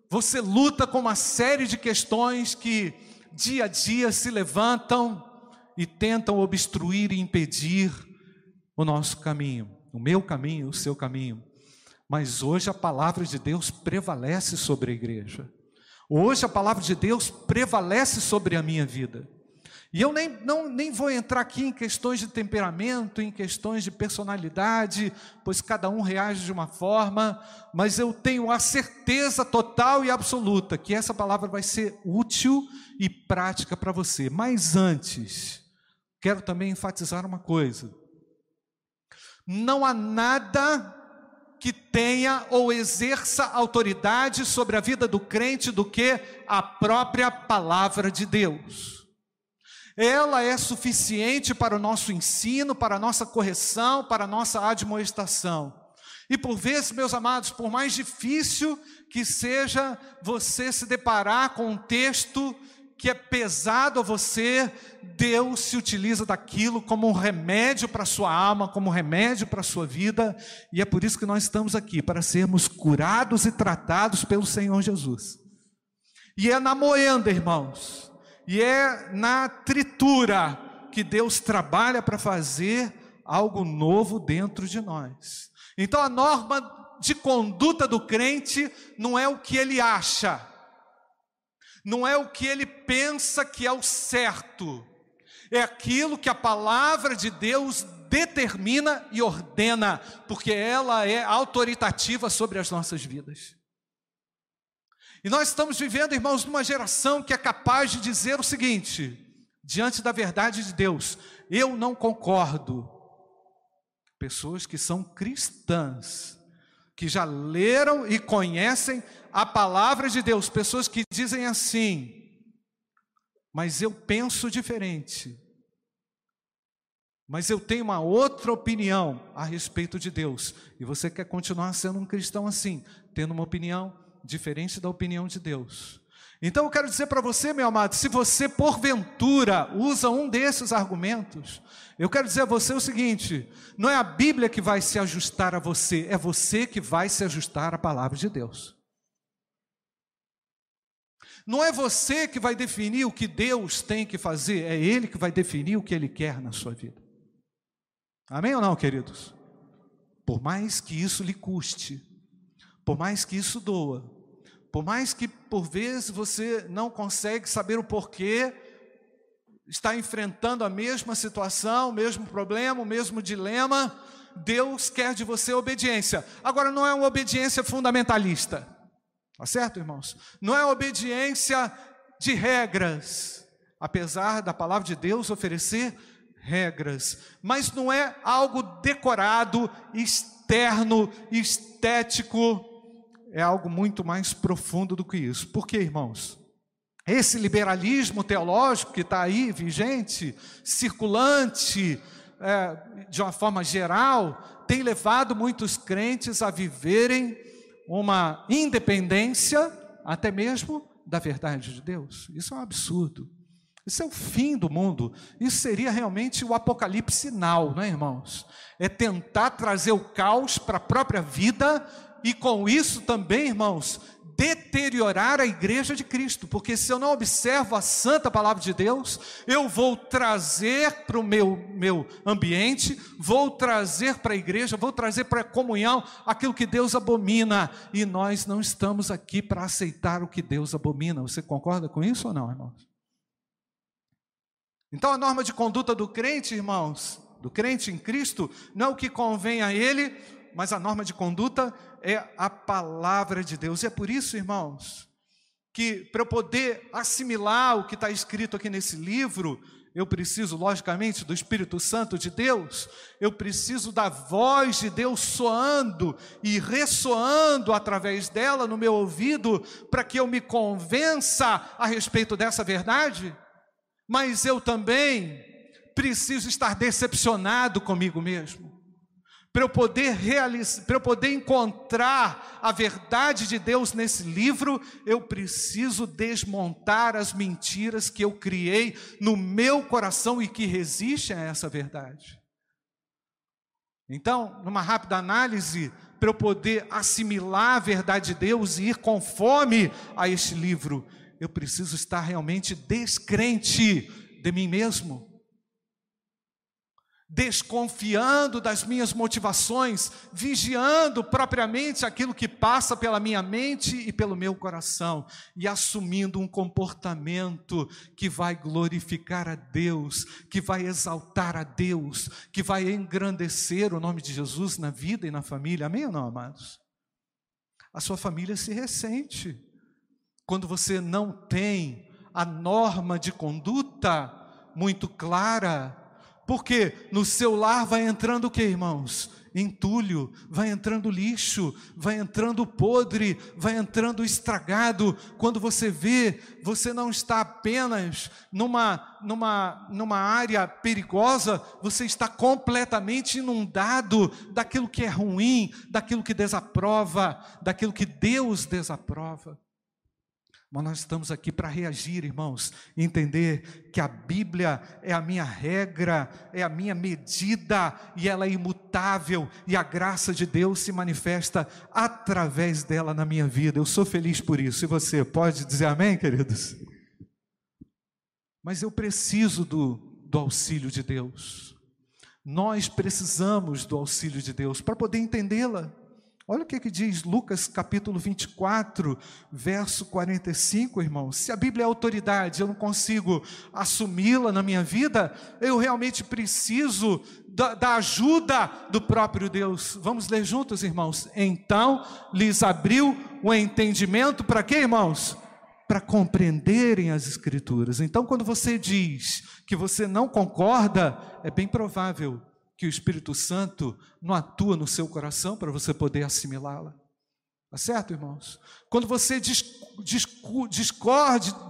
você 0.09 0.39
luta 0.41 0.85
com 0.85 0.99
uma 0.99 1.15
série 1.15 1.67
de 1.67 1.77
questões 1.77 2.55
que 2.55 2.93
dia 3.33 3.65
a 3.65 3.67
dia 3.67 4.11
se 4.11 4.29
levantam 4.29 5.23
e 5.77 5.85
tentam 5.85 6.39
obstruir 6.39 7.11
e 7.11 7.19
impedir 7.19 7.91
o 8.75 8.85
nosso 8.85 9.17
caminho 9.17 9.75
o 9.95 9.99
meu 9.99 10.21
caminho, 10.21 10.67
o 10.67 10.73
seu 10.73 10.93
caminho. 10.93 11.41
Mas 12.07 12.43
hoje 12.43 12.69
a 12.69 12.73
palavra 12.73 13.23
de 13.23 13.39
Deus 13.39 13.71
prevalece 13.71 14.57
sobre 14.57 14.91
a 14.91 14.93
igreja. 14.93 15.49
Hoje 16.09 16.45
a 16.45 16.49
palavra 16.49 16.83
de 16.83 16.93
Deus 16.93 17.29
prevalece 17.29 18.19
sobre 18.19 18.57
a 18.57 18.61
minha 18.61 18.85
vida. 18.85 19.25
E 19.95 20.01
eu 20.01 20.11
nem, 20.11 20.27
não, 20.43 20.67
nem 20.67 20.91
vou 20.91 21.09
entrar 21.09 21.39
aqui 21.39 21.63
em 21.63 21.71
questões 21.71 22.19
de 22.19 22.27
temperamento, 22.27 23.21
em 23.21 23.31
questões 23.31 23.81
de 23.81 23.89
personalidade, 23.89 25.09
pois 25.41 25.61
cada 25.61 25.89
um 25.89 26.01
reage 26.01 26.43
de 26.43 26.51
uma 26.51 26.67
forma, 26.67 27.41
mas 27.73 27.97
eu 27.97 28.11
tenho 28.11 28.51
a 28.51 28.59
certeza 28.59 29.45
total 29.45 30.03
e 30.03 30.11
absoluta 30.11 30.77
que 30.77 30.93
essa 30.93 31.13
palavra 31.13 31.47
vai 31.47 31.63
ser 31.63 31.97
útil 32.03 32.67
e 32.99 33.09
prática 33.09 33.77
para 33.77 33.93
você. 33.93 34.29
Mas 34.29 34.75
antes, 34.75 35.63
quero 36.19 36.41
também 36.41 36.71
enfatizar 36.71 37.25
uma 37.25 37.39
coisa: 37.39 37.89
não 39.47 39.85
há 39.85 39.93
nada 39.93 40.93
que 41.57 41.71
tenha 41.71 42.45
ou 42.49 42.73
exerça 42.73 43.45
autoridade 43.45 44.45
sobre 44.45 44.75
a 44.75 44.81
vida 44.81 45.07
do 45.07 45.21
crente 45.21 45.71
do 45.71 45.85
que 45.85 46.19
a 46.45 46.61
própria 46.61 47.31
palavra 47.31 48.11
de 48.11 48.25
Deus. 48.25 49.04
Ela 49.97 50.41
é 50.43 50.57
suficiente 50.57 51.55
para 51.55 51.75
o 51.75 51.79
nosso 51.79 52.11
ensino, 52.11 52.75
para 52.75 52.97
a 52.97 52.99
nossa 52.99 53.25
correção, 53.25 54.03
para 54.03 54.25
a 54.25 54.27
nossa 54.27 54.59
admoestação. 54.67 55.73
E 56.29 56.37
por 56.37 56.57
vezes, 56.57 56.91
meus 56.91 57.13
amados, 57.13 57.51
por 57.51 57.69
mais 57.71 57.93
difícil 57.93 58.79
que 59.09 59.23
seja 59.23 59.97
você 60.21 60.71
se 60.71 60.85
deparar 60.85 61.53
com 61.53 61.69
um 61.69 61.77
texto 61.77 62.55
que 62.97 63.09
é 63.09 63.13
pesado 63.13 63.99
a 63.99 64.03
você, 64.03 64.71
Deus 65.17 65.59
se 65.59 65.77
utiliza 65.77 66.25
daquilo 66.25 66.81
como 66.81 67.07
um 67.07 67.11
remédio 67.11 67.87
para 67.89 68.03
a 68.03 68.05
sua 68.05 68.33
alma, 68.33 68.69
como 68.69 68.89
um 68.89 68.93
remédio 68.93 69.45
para 69.45 69.59
a 69.59 69.63
sua 69.63 69.85
vida, 69.85 70.35
e 70.71 70.81
é 70.81 70.85
por 70.85 71.03
isso 71.03 71.19
que 71.19 71.25
nós 71.25 71.43
estamos 71.43 71.75
aqui, 71.75 72.01
para 72.01 72.21
sermos 72.21 72.67
curados 72.67 73.45
e 73.45 73.51
tratados 73.51 74.23
pelo 74.23 74.45
Senhor 74.45 74.81
Jesus. 74.81 75.37
E 76.37 76.49
é 76.49 76.59
na 76.59 76.73
moenda, 76.73 77.29
irmãos, 77.29 78.11
e 78.47 78.61
é 78.61 79.09
na 79.13 79.49
tritura 79.49 80.59
que 80.91 81.03
Deus 81.03 81.39
trabalha 81.39 82.01
para 82.01 82.17
fazer 82.17 82.93
algo 83.23 83.63
novo 83.65 84.19
dentro 84.19 84.67
de 84.67 84.79
nós. 84.79 85.51
Então 85.77 86.01
a 86.01 86.07
norma 86.07 86.61
de 86.99 87.13
conduta 87.13 87.87
do 87.87 87.99
crente 87.99 88.71
não 88.97 89.17
é 89.17 89.27
o 89.27 89.39
que 89.39 89.57
ele 89.57 89.81
acha, 89.81 90.45
não 91.83 92.07
é 92.07 92.15
o 92.15 92.29
que 92.29 92.45
ele 92.47 92.65
pensa 92.65 93.43
que 93.43 93.67
é 93.67 93.71
o 93.71 93.83
certo, 93.83 94.85
é 95.51 95.61
aquilo 95.61 96.17
que 96.17 96.29
a 96.29 96.35
palavra 96.35 97.15
de 97.15 97.29
Deus 97.29 97.85
determina 98.09 99.05
e 99.11 99.21
ordena, 99.21 99.99
porque 100.27 100.51
ela 100.53 101.05
é 101.05 101.23
autoritativa 101.23 102.29
sobre 102.29 102.59
as 102.59 102.71
nossas 102.71 103.03
vidas. 103.03 103.55
E 105.25 105.29
nós 105.29 105.47
estamos 105.47 105.79
vivendo, 105.79 106.13
irmãos, 106.13 106.45
numa 106.45 106.63
geração 106.63 107.23
que 107.23 107.33
é 107.33 107.37
capaz 107.37 107.89
de 107.89 107.99
dizer 107.99 108.39
o 108.39 108.43
seguinte, 108.43 109.17
diante 109.63 110.03
da 110.03 110.11
verdade 110.11 110.63
de 110.63 110.71
Deus: 110.71 111.17
eu 111.49 111.75
não 111.75 111.95
concordo. 111.95 112.87
Pessoas 114.19 114.67
que 114.67 114.77
são 114.77 115.03
cristãs, 115.03 116.37
que 116.95 117.07
já 117.07 117.23
leram 117.23 118.07
e 118.07 118.19
conhecem 118.19 119.01
a 119.33 119.47
palavra 119.47 120.11
de 120.11 120.21
Deus, 120.21 120.47
pessoas 120.47 120.87
que 120.87 121.01
dizem 121.11 121.47
assim, 121.47 122.29
mas 123.51 123.81
eu 123.81 123.89
penso 123.89 124.51
diferente. 124.51 125.41
Mas 127.27 127.49
eu 127.49 127.59
tenho 127.59 127.83
uma 127.83 127.99
outra 127.99 128.53
opinião 128.53 129.31
a 129.33 129.43
respeito 129.43 129.97
de 129.97 130.11
Deus. 130.11 130.53
E 130.79 130.85
você 130.85 131.09
quer 131.09 131.25
continuar 131.25 131.73
sendo 131.73 131.97
um 131.97 132.05
cristão 132.05 132.45
assim, 132.45 132.85
tendo 133.15 133.31
uma 133.31 133.41
opinião 133.41 134.04
diferente 134.25 134.81
da 134.81 134.89
opinião 134.89 135.27
de 135.27 135.39
Deus. 135.39 136.01
Então 136.41 136.65
eu 136.65 136.69
quero 136.69 136.89
dizer 136.89 137.07
para 137.07 137.21
você, 137.21 137.53
meu 137.53 137.67
amado, 137.67 137.95
se 137.95 138.09
você 138.09 138.49
porventura 138.49 139.73
usa 139.73 140.09
um 140.09 140.27
desses 140.27 140.73
argumentos, 140.73 141.61
eu 141.97 142.09
quero 142.09 142.27
dizer 142.27 142.41
a 142.41 142.45
você 142.45 142.73
o 142.73 142.79
seguinte: 142.79 143.49
não 143.77 143.89
é 143.89 143.95
a 143.95 144.03
Bíblia 144.03 144.49
que 144.49 144.61
vai 144.61 144.81
se 144.81 144.99
ajustar 144.99 145.55
a 145.55 145.59
você, 145.59 146.07
é 146.09 146.17
você 146.17 146.67
que 146.67 146.81
vai 146.81 147.07
se 147.07 147.23
ajustar 147.23 147.73
à 147.73 147.77
palavra 147.77 148.17
de 148.17 148.29
Deus. 148.29 148.75
Não 151.47 151.63
é 151.63 151.71
você 151.71 152.27
que 152.27 152.39
vai 152.39 152.55
definir 152.55 153.05
o 153.05 153.11
que 153.11 153.27
Deus 153.27 153.81
tem 153.81 154.05
que 154.05 154.17
fazer, 154.17 154.63
é 154.63 154.75
Ele 154.75 155.07
que 155.07 155.17
vai 155.17 155.31
definir 155.31 155.77
o 155.77 155.83
que 155.83 155.93
Ele 155.93 156.09
quer 156.09 156.41
na 156.41 156.51
sua 156.51 156.73
vida. 156.73 157.01
Amém 158.27 158.55
ou 158.55 158.61
não, 158.61 158.75
queridos? 158.75 159.33
Por 160.25 160.41
mais 160.41 160.81
que 160.81 160.99
isso 160.99 161.23
lhe 161.23 161.33
custe, 161.33 162.01
por 162.83 162.97
mais 162.97 163.23
que 163.23 163.37
isso 163.37 163.59
doa, 163.59 164.14
por 164.75 164.83
mais 164.83 165.13
que 165.13 165.25
por 165.25 165.61
vezes 165.61 166.09
você 166.09 166.65
não 166.67 166.89
consegue 166.89 167.49
saber 167.49 167.79
o 167.79 167.83
porquê, 167.83 168.53
está 169.65 169.95
enfrentando 169.95 170.65
a 170.65 170.69
mesma 170.69 171.15
situação, 171.15 171.91
o 171.91 171.93
mesmo 171.93 172.25
problema, 172.25 172.81
o 172.81 172.85
mesmo 172.85 173.21
dilema, 173.21 173.97
Deus 174.35 174.89
quer 174.89 175.13
de 175.13 175.23
você 175.23 175.53
obediência. 175.53 176.25
Agora 176.43 176.71
não 176.71 176.85
é 176.85 176.93
uma 176.93 177.07
obediência 177.07 177.63
fundamentalista. 177.63 178.67
Tá 179.37 179.45
certo, 179.45 179.79
irmãos? 179.79 180.17
Não 180.41 180.53
é 180.53 180.65
obediência 180.65 181.71
de 182.19 182.33
regras, 182.33 183.47
apesar 183.79 184.41
da 184.41 184.53
palavra 184.53 184.85
de 184.85 184.95
Deus 184.97 185.29
oferecer 185.29 185.97
regras, 186.41 187.19
mas 187.41 187.71
não 187.71 187.93
é 187.93 188.13
algo 188.25 188.61
decorado, 188.81 189.71
externo, 189.93 191.09
estético, 191.31 192.74
é 193.35 193.41
algo 193.41 193.69
muito 193.69 194.01
mais 194.05 194.31
profundo 194.31 194.95
do 194.95 195.03
que 195.03 195.17
isso. 195.17 195.49
Por 195.49 195.67
quê, 195.67 195.79
irmãos? 195.79 196.39
Esse 197.05 197.37
liberalismo 197.37 198.23
teológico 198.23 198.93
que 198.93 199.01
está 199.01 199.21
aí 199.21 199.51
vigente, 199.51 200.33
circulante, 200.63 202.01
é, 202.39 203.05
de 203.09 203.21
uma 203.21 203.33
forma 203.33 203.61
geral, 203.61 204.63
tem 204.65 204.81
levado 204.81 205.35
muitos 205.35 205.75
crentes 205.75 206.41
a 206.41 206.49
viverem 206.49 207.37
uma 207.89 208.45
independência, 208.49 209.69
até 210.05 210.31
mesmo 210.31 210.89
da 211.05 211.19
verdade 211.19 211.73
de 211.73 211.81
Deus. 211.81 212.31
Isso 212.33 212.53
é 212.53 212.57
um 212.57 212.61
absurdo. 212.61 213.29
Isso 213.85 214.01
é 214.01 214.05
o 214.05 214.11
fim 214.11 214.57
do 214.57 214.69
mundo. 214.69 215.13
Isso 215.41 215.57
seria 215.57 215.91
realmente 215.91 216.45
o 216.45 216.53
apocalipse 216.53 217.29
final, 217.29 217.75
não 217.75 217.83
é, 217.83 217.89
irmãos? 217.89 218.45
É 218.79 218.87
tentar 218.87 219.51
trazer 219.51 219.91
o 219.91 219.99
caos 219.99 220.57
para 220.57 220.77
a 220.77 220.79
própria 220.79 221.21
vida 221.21 221.85
e 222.25 222.33
com 222.33 222.67
isso 222.67 223.01
também, 223.01 223.49
irmãos, 223.49 224.01
deteriorar 224.35 225.39
a 225.39 225.45
igreja 225.45 225.95
de 225.95 226.03
Cristo, 226.03 226.47
porque 226.47 226.75
se 226.75 226.91
eu 226.91 226.97
não 226.97 227.11
observo 227.11 227.75
a 227.75 227.81
santa 227.81 228.31
palavra 228.31 228.63
de 228.63 228.73
Deus, 228.73 229.19
eu 229.45 229.69
vou 229.69 229.95
trazer 229.95 231.05
para 231.05 231.19
o 231.19 231.23
meu, 231.23 231.55
meu 231.75 232.07
ambiente, 232.25 232.99
vou 233.19 233.51
trazer 233.51 234.15
para 234.15 234.33
a 234.33 234.35
igreja, 234.35 234.75
vou 234.75 234.91
trazer 234.91 235.25
para 235.25 235.41
a 235.41 235.43
comunhão 235.43 236.03
aquilo 236.25 236.51
que 236.51 236.65
Deus 236.65 236.95
abomina, 236.95 237.69
e 237.93 238.03
nós 238.07 238.47
não 238.47 238.59
estamos 238.59 239.11
aqui 239.11 239.39
para 239.39 239.63
aceitar 239.63 240.23
o 240.23 240.27
que 240.27 240.41
Deus 240.41 240.73
abomina. 240.73 241.21
Você 241.21 241.43
concorda 241.43 241.87
com 241.87 242.03
isso 242.03 242.27
ou 242.27 242.33
não, 242.33 242.49
irmãos? 242.49 242.89
Então 244.91 245.11
a 245.11 245.17
norma 245.17 245.43
de 245.43 245.53
conduta 245.53 245.93
do 245.93 246.07
crente, 246.07 246.55
irmãos, 246.55 247.21
do 247.39 247.51
crente 247.51 247.91
em 247.91 247.97
Cristo, 247.99 248.49
não 248.73 248.87
é 248.87 248.89
o 248.89 248.95
que 248.95 249.07
convém 249.07 249.61
a 249.61 249.71
ele, 249.71 250.09
mas 250.55 250.71
a 250.71 250.79
norma 250.79 251.03
de 251.03 251.13
conduta 251.13 251.73
é 252.01 252.23
a 252.37 252.49
palavra 252.49 253.43
de 253.43 253.57
Deus. 253.57 253.83
E 253.83 253.87
é 253.87 253.89
por 253.89 254.09
isso, 254.09 254.37
irmãos, 254.37 255.05
que 255.73 256.05
para 256.05 256.21
eu 256.21 256.25
poder 256.25 256.89
assimilar 256.93 257.77
o 257.77 257.85
que 257.85 257.95
está 257.95 258.09
escrito 258.09 258.55
aqui 258.55 258.69
nesse 258.69 258.95
livro, 258.95 259.61
eu 259.93 260.07
preciso, 260.07 260.55
logicamente, 260.55 261.25
do 261.25 261.33
Espírito 261.33 261.77
Santo 261.77 262.17
de 262.17 262.29
Deus, 262.29 262.87
eu 263.19 263.33
preciso 263.33 263.91
da 263.91 264.07
voz 264.07 264.79
de 264.79 264.89
Deus 264.89 265.19
soando 265.19 266.17
e 266.41 266.57
ressoando 266.57 267.73
através 267.73 268.29
dela 268.29 268.65
no 268.65 268.77
meu 268.77 268.93
ouvido, 268.93 269.61
para 269.91 270.05
que 270.05 270.17
eu 270.17 270.25
me 270.25 270.39
convença 270.39 271.69
a 271.77 271.85
respeito 271.85 272.37
dessa 272.37 272.63
verdade, 272.63 273.35
mas 274.07 274.45
eu 274.45 274.61
também 274.61 275.43
preciso 275.93 276.47
estar 276.47 276.75
decepcionado 276.75 277.81
comigo 277.81 278.21
mesmo 278.21 278.64
para 279.55 279.63
eu 279.63 279.69
poder 279.69 280.11
realizar, 280.15 280.83
para 280.83 280.97
eu 280.97 280.99
poder 280.99 281.31
encontrar 281.31 282.59
a 282.61 282.73
verdade 282.73 283.47
de 283.47 283.57
Deus 283.57 283.93
nesse 283.93 284.23
livro, 284.23 284.81
eu 285.05 285.21
preciso 285.21 286.05
desmontar 286.05 287.15
as 287.15 287.31
mentiras 287.31 288.09
que 288.09 288.21
eu 288.21 288.33
criei 288.33 288.97
no 289.17 289.37
meu 289.37 289.81
coração 289.81 290.41
e 290.41 290.47
que 290.49 290.65
resistem 290.65 291.37
a 291.37 291.43
essa 291.43 291.69
verdade. 291.69 292.37
Então, 294.09 294.61
numa 294.61 294.81
rápida 294.81 295.15
análise, 295.15 295.89
para 296.19 296.27
eu 296.27 296.33
poder 296.33 296.85
assimilar 296.89 297.77
a 297.77 297.79
verdade 297.79 298.33
de 298.33 298.39
Deus 298.41 298.77
e 298.77 298.89
ir 298.89 298.97
conforme 298.97 299.89
a 300.17 300.27
este 300.27 300.53
livro, 300.53 301.07
eu 301.39 301.47
preciso 301.47 301.95
estar 301.95 302.19
realmente 302.19 302.75
descrente 302.75 304.11
de 304.43 304.51
mim 304.51 304.67
mesmo. 304.67 305.34
Desconfiando 307.27 308.61
das 308.61 308.83
minhas 308.83 309.11
motivações, 309.11 310.11
vigiando 310.31 311.23
propriamente 311.23 312.05
aquilo 312.05 312.35
que 312.35 312.47
passa 312.47 312.95
pela 312.95 313.19
minha 313.19 313.41
mente 313.41 313.95
e 313.95 314.13
pelo 314.13 314.35
meu 314.35 314.55
coração, 314.55 315.25
e 315.55 315.67
assumindo 315.67 316.39
um 316.39 316.47
comportamento 316.47 317.89
que 318.15 318.29
vai 318.29 318.55
glorificar 318.55 319.47
a 319.47 319.55
Deus, 319.55 320.23
que 320.49 320.61
vai 320.61 320.85
exaltar 320.85 321.57
a 321.57 321.63
Deus, 321.63 322.29
que 322.51 322.61
vai 322.61 322.91
engrandecer 322.91 323.93
o 323.93 323.99
nome 323.99 324.21
de 324.21 324.31
Jesus 324.31 324.77
na 324.77 324.91
vida 324.91 325.25
e 325.25 325.31
na 325.31 325.41
família. 325.41 325.87
Amém 325.87 326.05
ou 326.05 326.11
não, 326.11 326.27
amados? 326.27 326.79
A 327.91 327.99
sua 327.99 328.17
família 328.17 328.55
se 328.55 328.71
ressente 328.71 329.59
quando 330.45 330.67
você 330.67 331.01
não 331.01 331.31
tem 331.31 332.07
a 332.33 332.45
norma 332.45 333.17
de 333.17 333.31
conduta 333.31 334.31
muito 334.75 335.07
clara 335.07 336.04
porque 336.45 336.93
no 337.11 337.25
seu 337.25 337.55
lar 337.55 337.85
vai 337.85 338.05
entrando 338.07 338.45
o 338.45 338.51
que, 338.51 338.63
irmãos? 338.63 339.29
Entulho, 339.57 340.33
vai 340.49 340.69
entrando 340.69 341.09
lixo, 341.09 341.73
vai 341.95 342.17
entrando 342.17 342.67
podre, 342.67 343.39
vai 343.55 343.77
entrando 343.77 344.21
estragado. 344.21 345.17
Quando 345.37 345.61
você 345.61 345.89
vê, 345.89 346.41
você 346.61 346.91
não 346.91 347.09
está 347.09 347.39
apenas 347.39 348.29
numa, 348.51 349.17
numa, 349.21 349.87
numa 349.89 350.17
área 350.17 350.67
perigosa, 350.67 351.63
você 351.81 352.03
está 352.03 352.27
completamente 352.27 353.37
inundado 353.37 354.29
daquilo 354.51 354.89
que 354.89 355.05
é 355.05 355.09
ruim, 355.09 355.73
daquilo 355.89 356.21
que 356.21 356.33
desaprova, 356.33 357.39
daquilo 357.61 357.93
que 357.93 358.05
Deus 358.05 358.65
desaprova. 358.65 359.57
Mas 360.71 360.83
nós 360.83 360.99
estamos 360.99 361.31
aqui 361.31 361.51
para 361.51 361.69
reagir, 361.69 362.25
irmãos, 362.25 362.73
entender 362.97 363.89
que 363.93 364.01
a 364.01 364.07
Bíblia 364.07 364.81
é 365.01 365.13
a 365.13 365.21
minha 365.21 365.43
regra, 365.43 366.29
é 366.51 366.63
a 366.63 366.69
minha 366.69 366.93
medida 366.93 367.97
e 368.15 368.27
ela 368.27 368.45
é 368.45 368.49
imutável 368.49 369.47
e 369.65 369.75
a 369.75 369.83
graça 369.83 370.33
de 370.33 370.45
Deus 370.45 370.79
se 370.79 370.91
manifesta 370.91 371.67
através 371.91 372.83
dela 372.83 373.13
na 373.13 373.23
minha 373.23 373.47
vida. 373.47 373.79
Eu 373.79 373.85
sou 373.85 374.03
feliz 374.05 374.41
por 374.41 374.59
isso. 374.59 374.83
E 374.83 374.87
você 374.87 375.23
pode 375.23 375.65
dizer 375.65 375.85
amém, 375.85 376.17
queridos? 376.17 376.75
Mas 378.61 378.81
eu 378.81 378.91
preciso 378.91 379.63
do, 379.63 379.95
do 380.25 380.39
auxílio 380.39 380.89
de 380.89 381.03
Deus. 381.03 381.75
Nós 382.43 382.89
precisamos 382.89 383.85
do 383.85 383.95
auxílio 383.95 384.41
de 384.41 384.53
Deus 384.53 384.81
para 384.81 384.95
poder 384.95 385.19
entendê-la. 385.19 385.93
Olha 386.47 386.61
o 386.61 386.65
que, 386.65 386.79
que 386.79 386.91
diz 386.91 387.23
Lucas 387.23 387.67
capítulo 387.67 388.19
24, 388.19 389.17
verso 389.51 390.05
45, 390.05 391.01
irmão. 391.01 391.31
Se 391.31 391.51
a 391.51 391.55
Bíblia 391.55 391.81
é 391.81 391.85
autoridade, 391.87 392.61
eu 392.61 392.67
não 392.67 392.75
consigo 392.75 393.43
assumi-la 393.73 394.51
na 394.51 394.61
minha 394.61 394.83
vida, 394.83 395.33
eu 395.59 395.79
realmente 395.79 396.23
preciso 396.23 397.19
da, 397.47 397.73
da, 397.73 397.95
ajuda 397.95 398.69
do 398.91 399.01
próprio 399.01 399.49
Deus. 399.49 399.97
Vamos 399.99 400.29
ler 400.29 400.45
juntos, 400.45 400.83
irmãos. 400.83 401.27
Então 401.35 402.05
lhes 402.31 402.61
abriu 402.61 403.17
o 403.41 403.51
entendimento 403.51 404.43
para 404.43 404.61
quê, 404.61 404.81
irmãos? 404.81 405.35
Para 405.87 405.99
compreenderem 405.99 407.09
as 407.09 407.25
Escrituras. 407.25 407.99
Então, 407.99 408.23
quando 408.23 408.45
você 408.45 408.77
diz 408.77 409.41
que 409.65 409.75
você 409.75 410.05
não 410.05 410.27
concorda, 410.27 411.17
é 411.43 411.49
bem 411.49 411.67
provável 411.67 412.39
que 412.77 412.85
o 412.85 412.89
Espírito 412.89 413.33
Santo 413.33 413.97
não 414.21 414.33
atua 414.33 414.75
no 414.75 414.87
seu 414.87 415.07
coração 415.07 415.55
para 415.55 415.71
você 415.71 415.93
poder 415.93 416.23
assimilá-la. 416.23 416.93
Tá 417.71 417.77
certo, 417.77 418.13
irmãos? 418.13 418.59
Quando 418.89 419.07
você 419.07 419.39
discorde, 419.39 420.79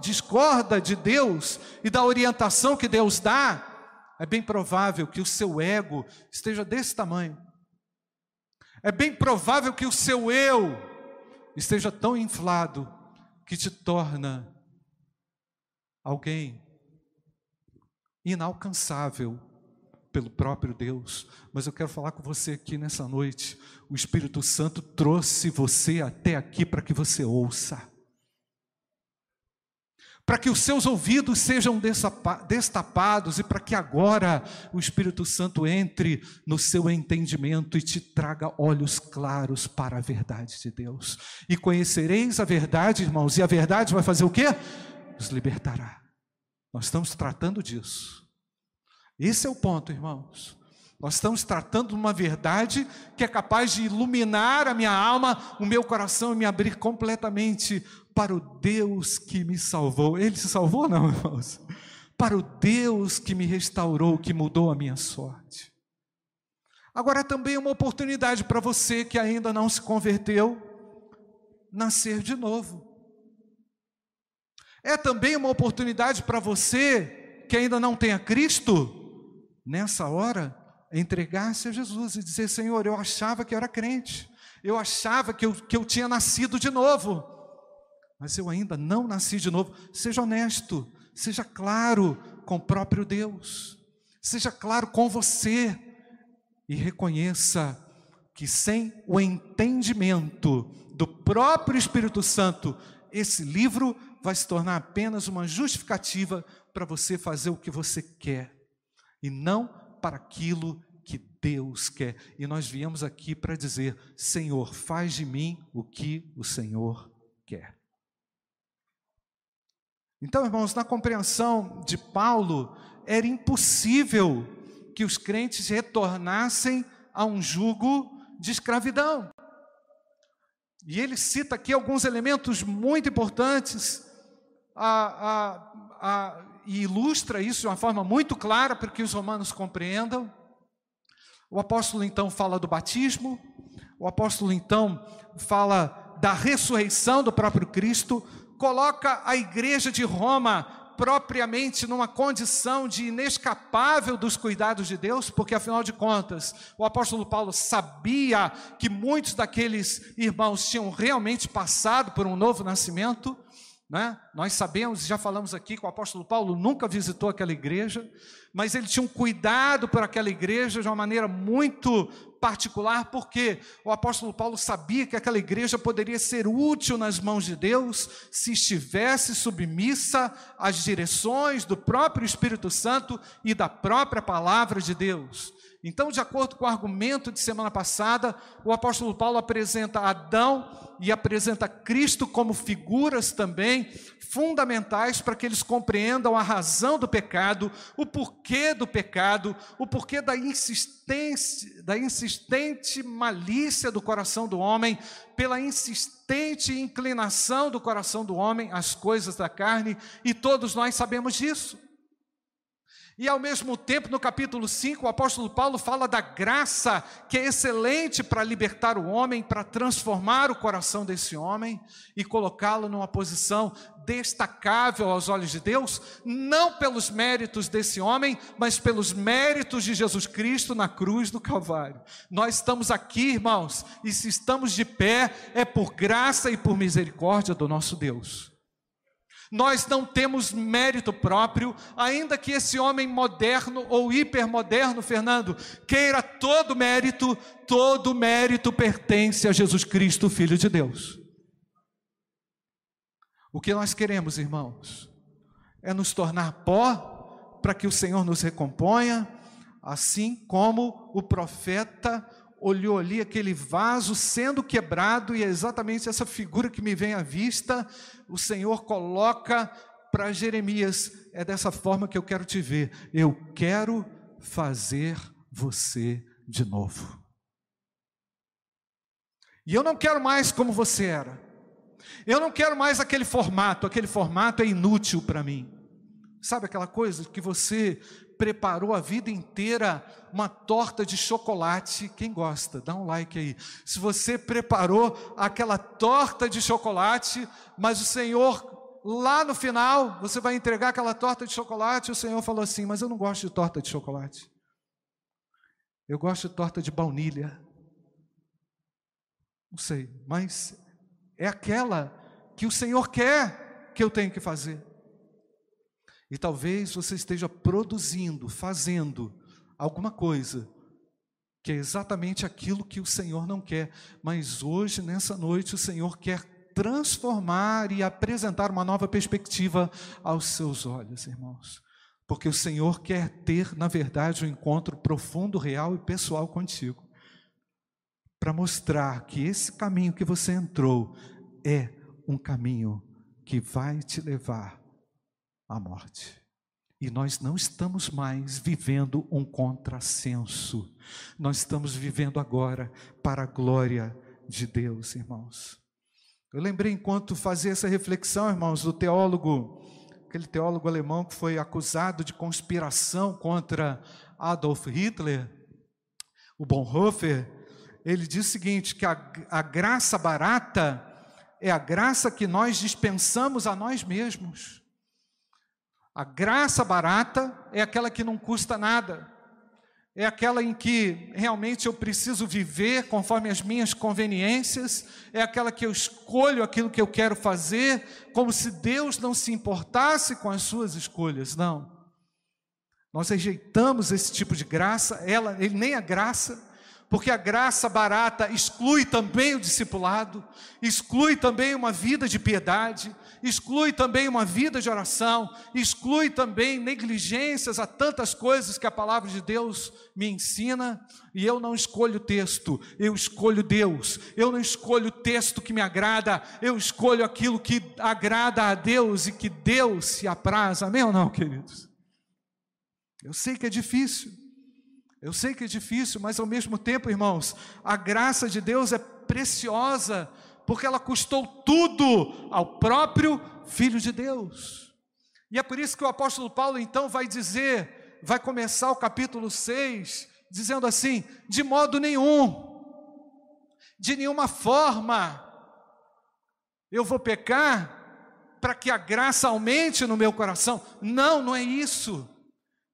discorda 0.00 0.80
de 0.80 0.94
Deus 0.94 1.58
e 1.82 1.90
da 1.90 2.04
orientação 2.04 2.76
que 2.76 2.88
Deus 2.88 3.18
dá, 3.18 4.14
é 4.18 4.26
bem 4.26 4.42
provável 4.42 5.06
que 5.06 5.20
o 5.20 5.26
seu 5.26 5.60
ego 5.60 6.04
esteja 6.30 6.64
desse 6.64 6.94
tamanho. 6.94 7.36
É 8.82 8.92
bem 8.92 9.14
provável 9.14 9.72
que 9.72 9.86
o 9.86 9.92
seu 9.92 10.30
eu 10.30 10.76
esteja 11.56 11.90
tão 11.90 12.16
inflado 12.16 12.92
que 13.44 13.56
te 13.56 13.70
torna 13.70 14.54
alguém 16.04 16.62
inalcançável 18.24 19.40
pelo 20.16 20.30
próprio 20.30 20.72
Deus. 20.72 21.26
Mas 21.52 21.66
eu 21.66 21.72
quero 21.74 21.90
falar 21.90 22.10
com 22.10 22.22
você 22.22 22.52
aqui 22.52 22.78
nessa 22.78 23.06
noite. 23.06 23.58
O 23.86 23.94
Espírito 23.94 24.42
Santo 24.42 24.80
trouxe 24.80 25.50
você 25.50 26.00
até 26.00 26.36
aqui 26.36 26.64
para 26.64 26.80
que 26.80 26.94
você 26.94 27.22
ouça. 27.22 27.86
Para 30.24 30.38
que 30.38 30.48
os 30.48 30.60
seus 30.60 30.86
ouvidos 30.86 31.38
sejam 31.38 31.78
destapados 32.48 33.38
e 33.38 33.44
para 33.44 33.60
que 33.60 33.74
agora 33.74 34.42
o 34.72 34.78
Espírito 34.78 35.22
Santo 35.26 35.66
entre 35.66 36.22
no 36.46 36.58
seu 36.58 36.88
entendimento 36.88 37.76
e 37.76 37.82
te 37.82 38.00
traga 38.00 38.54
olhos 38.56 38.98
claros 38.98 39.66
para 39.66 39.98
a 39.98 40.00
verdade 40.00 40.58
de 40.58 40.70
Deus. 40.70 41.18
E 41.46 41.58
conhecereis 41.58 42.40
a 42.40 42.44
verdade, 42.46 43.02
irmãos, 43.02 43.36
e 43.36 43.42
a 43.42 43.46
verdade 43.46 43.92
vai 43.92 44.02
fazer 44.02 44.24
o 44.24 44.30
quê? 44.30 44.46
Nos 45.20 45.28
libertará. 45.28 46.00
Nós 46.72 46.86
estamos 46.86 47.14
tratando 47.14 47.62
disso. 47.62 48.25
Esse 49.18 49.46
é 49.46 49.50
o 49.50 49.54
ponto, 49.54 49.92
irmãos. 49.92 50.56
Nós 50.98 51.14
estamos 51.14 51.44
tratando 51.44 51.88
de 51.88 51.94
uma 51.94 52.12
verdade 52.12 52.86
que 53.16 53.24
é 53.24 53.28
capaz 53.28 53.74
de 53.74 53.82
iluminar 53.82 54.66
a 54.66 54.74
minha 54.74 54.90
alma, 54.90 55.56
o 55.60 55.66
meu 55.66 55.84
coração 55.84 56.32
e 56.32 56.36
me 56.36 56.44
abrir 56.46 56.76
completamente 56.76 57.84
para 58.14 58.34
o 58.34 58.40
Deus 58.40 59.18
que 59.18 59.44
me 59.44 59.58
salvou. 59.58 60.18
Ele 60.18 60.36
se 60.36 60.48
salvou, 60.48 60.88
não, 60.88 61.08
irmãos? 61.08 61.60
Para 62.16 62.36
o 62.36 62.42
Deus 62.42 63.18
que 63.18 63.34
me 63.34 63.44
restaurou, 63.44 64.16
que 64.16 64.32
mudou 64.32 64.70
a 64.70 64.74
minha 64.74 64.96
sorte. 64.96 65.70
Agora 66.94 67.22
também 67.22 67.56
é 67.56 67.58
uma 67.58 67.70
oportunidade 67.70 68.42
para 68.44 68.58
você 68.58 69.04
que 69.04 69.18
ainda 69.18 69.52
não 69.52 69.68
se 69.68 69.82
converteu, 69.82 70.56
nascer 71.70 72.20
de 72.20 72.34
novo. 72.34 72.86
É 74.82 74.96
também 74.96 75.36
uma 75.36 75.50
oportunidade 75.50 76.22
para 76.22 76.40
você 76.40 77.44
que 77.50 77.56
ainda 77.56 77.78
não 77.78 77.94
tem 77.94 78.12
a 78.12 78.18
Cristo, 78.18 78.95
nessa 79.66 80.08
hora, 80.08 80.56
entregar-se 80.92 81.68
a 81.68 81.72
Jesus 81.72 82.14
e 82.14 82.22
dizer: 82.22 82.48
Senhor, 82.48 82.86
eu 82.86 82.94
achava 82.94 83.44
que 83.44 83.52
eu 83.52 83.56
era 83.56 83.66
crente, 83.66 84.30
eu 84.62 84.78
achava 84.78 85.34
que 85.34 85.44
eu, 85.44 85.52
que 85.52 85.76
eu 85.76 85.84
tinha 85.84 86.06
nascido 86.06 86.60
de 86.60 86.70
novo, 86.70 87.24
mas 88.20 88.38
eu 88.38 88.48
ainda 88.48 88.76
não 88.76 89.06
nasci 89.06 89.38
de 89.38 89.50
novo. 89.50 89.74
Seja 89.92 90.22
honesto, 90.22 90.90
seja 91.14 91.42
claro 91.42 92.16
com 92.46 92.56
o 92.56 92.60
próprio 92.60 93.04
Deus, 93.04 93.76
seja 94.22 94.52
claro 94.52 94.86
com 94.86 95.08
você 95.08 95.76
e 96.68 96.76
reconheça 96.76 97.82
que 98.32 98.46
sem 98.46 98.92
o 99.06 99.20
entendimento 99.20 100.62
do 100.94 101.06
próprio 101.06 101.78
Espírito 101.78 102.22
Santo, 102.22 102.76
esse 103.10 103.42
livro 103.42 103.96
vai 104.22 104.34
se 104.34 104.46
tornar 104.46 104.76
apenas 104.76 105.26
uma 105.26 105.46
justificativa 105.46 106.44
para 106.74 106.84
você 106.84 107.16
fazer 107.16 107.50
o 107.50 107.56
que 107.56 107.70
você 107.70 108.02
quer 108.02 108.55
e 109.26 109.30
não 109.30 109.68
para 110.00 110.16
aquilo 110.16 110.80
que 111.04 111.18
Deus 111.18 111.88
quer. 111.88 112.16
E 112.38 112.46
nós 112.46 112.68
viemos 112.68 113.02
aqui 113.02 113.34
para 113.34 113.56
dizer: 113.56 113.96
Senhor, 114.16 114.72
faz 114.72 115.14
de 115.14 115.24
mim 115.26 115.58
o 115.72 115.82
que 115.82 116.32
o 116.36 116.44
Senhor 116.44 117.10
quer. 117.44 117.76
Então, 120.22 120.44
irmãos, 120.44 120.74
na 120.74 120.84
compreensão 120.84 121.82
de 121.86 121.98
Paulo, 121.98 122.76
era 123.04 123.26
impossível 123.26 124.46
que 124.94 125.04
os 125.04 125.18
crentes 125.18 125.68
retornassem 125.68 126.84
a 127.12 127.24
um 127.24 127.42
jugo 127.42 128.16
de 128.38 128.50
escravidão. 128.50 129.30
E 130.86 131.00
ele 131.00 131.16
cita 131.16 131.56
aqui 131.56 131.72
alguns 131.72 132.04
elementos 132.04 132.62
muito 132.62 133.08
importantes. 133.08 134.06
A, 134.74 135.60
a, 136.00 136.08
a, 136.08 136.55
e 136.66 136.82
ilustra 136.82 137.40
isso 137.40 137.60
de 137.60 137.66
uma 137.66 137.76
forma 137.76 138.02
muito 138.02 138.34
clara 138.34 138.74
para 138.74 138.90
que 138.90 139.02
os 139.02 139.12
romanos 139.12 139.52
compreendam. 139.52 140.32
O 141.50 141.60
apóstolo 141.60 142.02
então 142.02 142.28
fala 142.28 142.58
do 142.58 142.66
batismo, 142.66 143.38
o 143.98 144.08
apóstolo 144.08 144.52
então 144.52 145.04
fala 145.38 146.16
da 146.20 146.32
ressurreição 146.32 147.22
do 147.22 147.32
próprio 147.32 147.66
Cristo, 147.66 148.26
coloca 148.58 149.22
a 149.24 149.36
igreja 149.36 149.92
de 149.92 150.02
Roma 150.02 150.86
propriamente 150.96 151.86
numa 151.86 152.08
condição 152.08 152.88
de 152.88 153.04
inescapável 153.04 154.16
dos 154.16 154.36
cuidados 154.36 154.88
de 154.88 154.96
Deus, 154.96 155.28
porque 155.30 155.54
afinal 155.54 155.82
de 155.82 155.92
contas, 155.92 156.54
o 156.78 156.84
apóstolo 156.84 157.26
Paulo 157.26 157.52
sabia 157.52 158.50
que 158.78 158.88
muitos 158.88 159.34
daqueles 159.34 160.14
irmãos 160.16 160.68
tinham 160.68 160.90
realmente 160.90 161.48
passado 161.48 162.12
por 162.12 162.26
um 162.26 162.34
novo 162.34 162.64
nascimento, 162.64 163.36
Né? 163.88 164.18
Nós 164.34 164.52
sabemos, 164.52 165.06
já 165.06 165.16
falamos 165.16 165.54
aqui, 165.54 165.76
que 165.76 165.86
o 165.86 165.88
apóstolo 165.88 166.24
Paulo 166.24 166.56
nunca 166.56 166.88
visitou 166.88 167.28
aquela 167.28 167.52
igreja, 167.52 168.08
mas 168.52 168.74
ele 168.74 168.88
tinha 168.88 169.02
um 169.02 169.08
cuidado 169.08 169.86
por 169.86 170.02
aquela 170.02 170.28
igreja 170.28 170.82
de 170.82 170.88
uma 170.88 170.96
maneira 170.96 171.28
muito 171.28 172.06
particular, 172.40 173.06
porque 173.12 173.60
o 173.84 173.92
apóstolo 173.92 174.34
Paulo 174.34 174.56
sabia 174.56 175.06
que 175.06 175.14
aquela 175.14 175.38
igreja 175.38 175.78
poderia 175.78 176.18
ser 176.18 176.48
útil 176.48 176.98
nas 176.98 177.20
mãos 177.20 177.44
de 177.44 177.54
Deus 177.54 178.08
se 178.30 178.52
estivesse 178.52 179.36
submissa 179.36 180.34
às 180.58 180.82
direções 180.82 181.64
do 181.64 181.76
próprio 181.76 182.26
Espírito 182.26 182.68
Santo 182.70 183.20
e 183.44 183.54
da 183.54 183.68
própria 183.68 184.20
palavra 184.20 184.80
de 184.80 184.96
Deus. 184.96 185.55
Então, 185.88 186.10
de 186.10 186.18
acordo 186.18 186.56
com 186.56 186.64
o 186.64 186.68
argumento 186.68 187.30
de 187.30 187.38
semana 187.38 187.70
passada, 187.70 188.34
o 188.64 188.72
apóstolo 188.72 189.14
Paulo 189.14 189.38
apresenta 189.38 190.00
Adão 190.00 190.68
e 190.98 191.12
apresenta 191.12 191.68
Cristo 191.68 192.26
como 192.26 192.52
figuras 192.52 193.30
também 193.30 193.88
fundamentais 194.18 195.20
para 195.20 195.36
que 195.36 195.46
eles 195.46 195.62
compreendam 195.62 196.36
a 196.36 196.42
razão 196.42 196.98
do 196.98 197.06
pecado, 197.06 197.70
o 197.96 198.04
porquê 198.04 198.74
do 198.74 198.84
pecado, 198.84 199.54
o 199.78 199.86
porquê 199.86 200.20
da 200.20 200.36
insistência, 200.36 201.80
da 201.84 201.96
insistente 201.96 203.00
malícia 203.04 203.88
do 203.88 204.02
coração 204.02 204.48
do 204.48 204.58
homem, 204.58 204.98
pela 205.36 205.60
insistente 205.60 206.72
inclinação 206.72 207.70
do 207.70 207.80
coração 207.80 208.24
do 208.24 208.34
homem 208.34 208.72
às 208.72 208.92
coisas 208.92 209.36
da 209.36 209.48
carne, 209.48 209.96
e 210.24 210.34
todos 210.34 210.74
nós 210.74 210.96
sabemos 210.96 211.34
disso. 211.34 211.78
E 213.18 213.26
ao 213.26 213.38
mesmo 213.38 213.78
tempo, 213.78 214.10
no 214.10 214.20
capítulo 214.20 214.68
5, 214.68 215.06
o 215.06 215.08
apóstolo 215.08 215.48
Paulo 215.48 215.78
fala 215.78 216.06
da 216.06 216.20
graça 216.20 217.02
que 217.30 217.38
é 217.38 217.46
excelente 217.46 218.22
para 218.22 218.44
libertar 218.44 218.98
o 218.98 219.06
homem, 219.06 219.42
para 219.42 219.64
transformar 219.64 220.50
o 220.50 220.56
coração 220.56 221.02
desse 221.02 221.34
homem 221.34 221.80
e 222.14 222.22
colocá-lo 222.22 222.90
numa 222.90 223.08
posição 223.08 223.72
destacável 224.04 225.08
aos 225.08 225.30
olhos 225.30 225.50
de 225.50 225.60
Deus, 225.60 226.02
não 226.26 226.74
pelos 226.74 227.08
méritos 227.08 227.68
desse 227.68 228.02
homem, 228.02 228.38
mas 228.58 228.78
pelos 228.78 229.14
méritos 229.14 229.82
de 229.82 229.94
Jesus 229.94 230.26
Cristo 230.26 230.74
na 230.74 230.86
cruz 230.86 231.30
do 231.30 231.40
Calvário. 231.40 231.98
Nós 232.30 232.56
estamos 232.56 232.90
aqui, 232.90 233.32
irmãos, 233.32 233.82
e 234.04 234.12
se 234.12 234.28
estamos 234.28 234.72
de 234.72 234.84
pé, 234.84 235.34
é 235.54 235.64
por 235.64 235.94
graça 235.94 236.50
e 236.50 236.56
por 236.56 236.76
misericórdia 236.76 237.54
do 237.54 237.66
nosso 237.66 237.96
Deus. 237.96 238.55
Nós 239.50 239.86
não 239.86 240.04
temos 240.04 240.52
mérito 240.52 241.12
próprio, 241.12 241.74
ainda 241.96 242.36
que 242.36 242.52
esse 242.52 242.78
homem 242.78 243.06
moderno 243.06 243.86
ou 243.88 244.12
hipermoderno, 244.12 245.00
Fernando, 245.02 245.56
queira 245.86 246.22
todo 246.22 246.74
mérito, 246.74 247.36
todo 247.66 248.14
mérito 248.14 248.72
pertence 248.72 249.46
a 249.46 249.52
Jesus 249.52 249.84
Cristo, 249.84 250.28
Filho 250.28 250.58
de 250.58 250.68
Deus. 250.68 251.18
O 253.52 253.60
que 253.60 253.72
nós 253.72 253.94
queremos, 253.94 254.36
irmãos, 254.36 255.08
é 255.82 255.94
nos 255.94 256.12
tornar 256.12 256.64
pó 256.64 257.58
para 257.62 257.72
que 257.72 257.86
o 257.86 257.92
Senhor 257.92 258.24
nos 258.24 258.42
recomponha, 258.42 259.26
assim 259.82 260.44
como 260.46 261.10
o 261.14 261.22
profeta 261.22 262.28
olhou 262.60 262.98
ali 262.98 263.20
aquele 263.20 263.52
vaso 263.52 264.14
sendo 264.14 264.62
quebrado, 264.62 265.34
e 265.34 265.42
é 265.42 265.46
exatamente 265.46 266.08
essa 266.08 266.26
figura 266.26 266.70
que 266.70 266.82
me 266.82 266.94
vem 266.94 267.14
à 267.14 267.22
vista, 267.22 267.86
o 268.28 268.38
Senhor 268.38 268.84
coloca 268.84 269.66
para 270.10 270.32
Jeremias: 270.32 271.12
é 271.32 271.44
dessa 271.44 271.70
forma 271.70 272.08
que 272.08 272.16
eu 272.16 272.22
quero 272.22 272.44
te 272.44 272.60
ver, 272.60 272.90
eu 273.12 273.34
quero 273.54 274.04
fazer 274.38 275.18
você 275.50 276.24
de 276.46 276.64
novo. 276.64 277.22
E 279.66 279.74
eu 279.74 279.82
não 279.82 279.96
quero 279.96 280.22
mais 280.22 280.52
como 280.52 280.72
você 280.72 281.06
era. 281.06 281.44
Eu 282.24 282.38
não 282.38 282.52
quero 282.52 282.76
mais 282.76 283.00
aquele 283.00 283.24
formato, 283.24 283.86
aquele 283.86 284.06
formato 284.06 284.62
é 284.62 284.66
inútil 284.66 285.20
para 285.20 285.42
mim. 285.42 285.72
Sabe 286.40 286.66
aquela 286.66 286.86
coisa 286.86 287.24
que 287.24 287.40
você 287.40 288.00
preparou 288.38 288.94
a 288.94 289.00
vida 289.00 289.30
inteira 289.30 290.04
uma 290.32 290.48
torta 290.48 291.04
de 291.04 291.16
chocolate. 291.16 292.08
Quem 292.16 292.32
gosta? 292.32 292.80
Dá 292.80 292.94
um 292.94 293.06
like 293.06 293.38
aí. 293.38 293.56
Se 293.84 293.98
você 293.98 294.36
preparou 294.36 295.34
aquela 295.36 295.78
torta 295.78 296.48
de 296.48 296.60
chocolate, 296.60 297.48
mas 297.76 298.00
o 298.00 298.04
Senhor 298.04 299.00
lá 299.04 299.44
no 299.44 299.54
final, 299.54 300.18
você 300.20 300.40
vai 300.40 300.56
entregar 300.56 300.88
aquela 300.88 301.14
torta 301.14 301.46
de 301.46 301.52
chocolate, 301.52 302.08
e 302.08 302.12
o 302.12 302.16
Senhor 302.16 302.42
falou 302.42 302.62
assim: 302.62 302.84
"Mas 302.84 303.00
eu 303.00 303.08
não 303.08 303.16
gosto 303.16 303.42
de 303.42 303.52
torta 303.52 303.80
de 303.80 303.88
chocolate. 303.88 304.50
Eu 306.08 306.18
gosto 306.18 306.48
de 306.48 306.54
torta 306.54 306.82
de 306.82 306.90
baunilha." 306.90 307.60
Não 309.70 309.78
sei, 309.78 310.10
mas 310.26 310.76
é 311.38 311.46
aquela 311.46 312.12
que 312.56 312.66
o 312.66 312.70
Senhor 312.70 313.08
quer 313.10 313.92
que 313.94 314.02
eu 314.02 314.10
tenha 314.10 314.30
que 314.30 314.40
fazer. 314.40 314.84
E 316.30 316.36
talvez 316.36 316.94
você 316.94 317.14
esteja 317.14 317.48
produzindo, 317.48 318.48
fazendo 318.48 319.32
alguma 319.78 320.10
coisa 320.10 320.68
que 321.62 321.72
é 321.72 321.76
exatamente 321.76 322.46
aquilo 322.46 322.84
que 322.84 323.00
o 323.00 323.06
Senhor 323.06 323.44
não 323.44 323.60
quer, 323.60 323.90
mas 324.22 324.62
hoje, 324.62 325.02
nessa 325.02 325.36
noite, 325.36 325.74
o 325.74 325.78
Senhor 325.78 326.16
quer 326.16 326.44
transformar 326.72 327.90
e 327.90 328.04
apresentar 328.04 328.70
uma 328.70 328.84
nova 328.84 329.08
perspectiva 329.08 329.90
aos 330.22 330.44
seus 330.44 330.86
olhos, 330.86 331.26
irmãos. 331.26 331.82
Porque 332.24 332.48
o 332.48 332.52
Senhor 332.52 333.00
quer 333.00 333.30
ter, 333.44 333.76
na 333.76 333.88
verdade, 333.88 334.44
um 334.44 334.48
encontro 334.48 334.96
profundo, 334.96 335.58
real 335.58 335.94
e 335.94 335.98
pessoal 335.98 336.46
contigo. 336.46 337.02
Para 338.38 338.52
mostrar 338.52 339.26
que 339.26 339.44
esse 339.44 339.72
caminho 339.72 340.12
que 340.12 340.24
você 340.24 340.52
entrou 340.52 341.16
é 341.64 341.88
um 342.28 342.38
caminho 342.38 343.02
que 343.44 343.58
vai 343.58 344.00
te 344.00 344.20
levar 344.20 344.85
a 345.68 345.78
morte. 345.80 346.40
E 347.00 347.10
nós 347.10 347.40
não 347.40 347.54
estamos 347.54 348.08
mais 348.08 348.58
vivendo 348.58 349.26
um 349.30 349.44
contrassenso. 349.44 350.94
Nós 351.38 351.58
estamos 351.58 351.94
vivendo 351.94 352.40
agora 352.40 352.90
para 353.22 353.42
a 353.42 353.46
glória 353.46 354.16
de 354.48 354.66
Deus, 354.66 355.14
irmãos. 355.14 355.78
Eu 356.52 356.62
lembrei 356.62 356.92
enquanto 356.92 357.36
fazia 357.36 357.72
essa 357.72 357.86
reflexão, 357.86 358.48
irmãos, 358.48 358.82
do 358.82 358.92
teólogo, 358.92 359.82
aquele 360.26 360.46
teólogo 360.46 360.88
alemão 360.88 361.24
que 361.24 361.34
foi 361.34 361.58
acusado 361.58 362.24
de 362.24 362.32
conspiração 362.32 363.34
contra 363.34 364.02
Adolf 364.38 364.86
Hitler, 364.86 365.50
o 366.58 366.64
Bonhoeffer, 366.64 367.46
ele 368.04 368.26
diz 368.26 368.46
o 368.46 368.50
seguinte: 368.50 368.94
que 368.94 369.04
a, 369.04 369.32
a 369.50 369.60
graça 369.60 370.16
barata 370.16 371.04
é 371.60 371.70
a 371.70 371.78
graça 371.78 372.30
que 372.30 372.46
nós 372.46 372.78
dispensamos 372.78 373.66
a 373.66 373.76
nós 373.76 374.02
mesmos. 374.02 374.85
A 376.16 376.24
graça 376.24 376.82
barata 376.82 377.54
é 377.70 377.82
aquela 377.82 378.08
que 378.08 378.24
não 378.24 378.38
custa 378.38 378.78
nada, 378.78 379.30
é 380.14 380.24
aquela 380.24 380.62
em 380.62 380.72
que 380.72 381.30
realmente 381.34 381.84
eu 381.84 381.92
preciso 381.92 382.46
viver 382.46 383.06
conforme 383.06 383.50
as 383.50 383.60
minhas 383.60 383.92
conveniências, 383.92 385.06
é 385.30 385.42
aquela 385.42 385.70
que 385.70 385.84
eu 385.84 385.92
escolho 385.92 386.62
aquilo 386.62 386.88
que 386.88 387.02
eu 387.02 387.06
quero 387.06 387.36
fazer, 387.36 388.30
como 388.32 388.50
se 388.50 388.70
Deus 388.70 389.18
não 389.18 389.34
se 389.34 389.52
importasse 389.52 390.36
com 390.36 390.50
as 390.50 390.62
suas 390.62 390.94
escolhas. 390.94 391.54
Não. 391.54 391.94
Nós 393.12 393.28
rejeitamos 393.28 394.10
esse 394.10 394.32
tipo 394.32 394.56
de 394.56 394.64
graça, 394.64 395.16
ela, 395.16 395.58
ele 395.60 395.76
nem 395.76 395.94
a 395.94 396.00
graça, 396.00 396.65
porque 397.08 397.30
a 397.30 397.36
graça 397.36 397.88
barata 397.88 398.50
exclui 398.50 399.04
também 399.04 399.54
o 399.54 399.60
discipulado, 399.60 400.44
exclui 400.82 401.36
também 401.36 401.74
uma 401.74 401.92
vida 401.92 402.28
de 402.28 402.38
piedade, 402.38 403.14
exclui 403.42 403.92
também 403.92 404.26
uma 404.26 404.44
vida 404.44 404.80
de 404.80 404.90
oração, 404.90 405.48
exclui 405.72 406.30
também 406.30 406.80
negligências 406.80 407.78
a 407.78 407.86
tantas 407.86 408.34
coisas 408.34 408.76
que 408.76 408.86
a 408.86 408.90
palavra 408.90 409.30
de 409.30 409.40
Deus 409.40 409.92
me 410.16 410.28
ensina, 410.28 411.00
e 411.32 411.46
eu 411.46 411.60
não 411.60 411.74
escolho 411.74 412.16
o 412.16 412.20
texto, 412.20 412.80
eu 412.98 413.14
escolho 413.14 413.62
Deus, 413.62 414.18
eu 414.36 414.50
não 414.50 414.58
escolho 414.58 415.08
o 415.08 415.12
texto 415.12 415.62
que 415.62 415.72
me 415.72 415.80
agrada, 415.80 416.42
eu 416.60 416.76
escolho 416.76 417.24
aquilo 417.24 417.60
que 417.60 417.80
agrada 418.00 418.64
a 418.64 418.74
Deus 418.74 419.28
e 419.28 419.32
que 419.32 419.48
Deus 419.48 420.06
se 420.06 420.26
apraz, 420.26 420.82
amém 420.82 421.04
ou 421.04 421.12
não, 421.12 421.30
queridos? 421.30 421.88
Eu 423.22 423.32
sei 423.32 423.56
que 423.56 423.66
é 423.66 423.70
difícil, 423.70 424.32
eu 425.26 425.32
sei 425.32 425.54
que 425.54 425.64
é 425.64 425.66
difícil, 425.66 426.20
mas 426.20 426.38
ao 426.38 426.46
mesmo 426.46 426.78
tempo, 426.78 427.10
irmãos, 427.10 427.56
a 427.82 427.96
graça 427.96 428.48
de 428.48 428.60
Deus 428.60 428.92
é 428.92 428.98
preciosa 428.98 430.30
porque 430.64 430.86
ela 430.86 431.00
custou 431.00 431.44
tudo 431.64 432.48
ao 432.48 432.78
próprio 432.78 433.40
Filho 433.66 433.98
de 433.98 434.12
Deus. 434.12 434.94
E 435.50 435.58
é 435.58 435.64
por 435.64 435.80
isso 435.80 435.96
que 435.96 436.04
o 436.04 436.06
apóstolo 436.06 436.48
Paulo 436.48 436.78
então 436.78 437.08
vai 437.08 437.26
dizer, 437.26 438.20
vai 438.22 438.38
começar 438.38 438.88
o 438.92 438.94
capítulo 438.94 439.50
6, 439.50 440.28
dizendo 440.48 440.86
assim: 440.86 441.24
de 441.48 441.64
modo 441.64 441.98
nenhum, 441.98 442.80
de 443.98 444.14
nenhuma 444.14 444.46
forma, 444.46 445.44
eu 446.88 447.04
vou 447.04 447.18
pecar 447.18 448.56
para 448.60 448.76
que 448.76 448.92
a 448.92 448.96
graça 448.96 449.48
aumente 449.48 450.06
no 450.06 450.16
meu 450.16 450.32
coração. 450.32 450.80
Não, 451.02 451.42
não 451.42 451.56
é 451.56 451.64
isso. 451.64 452.35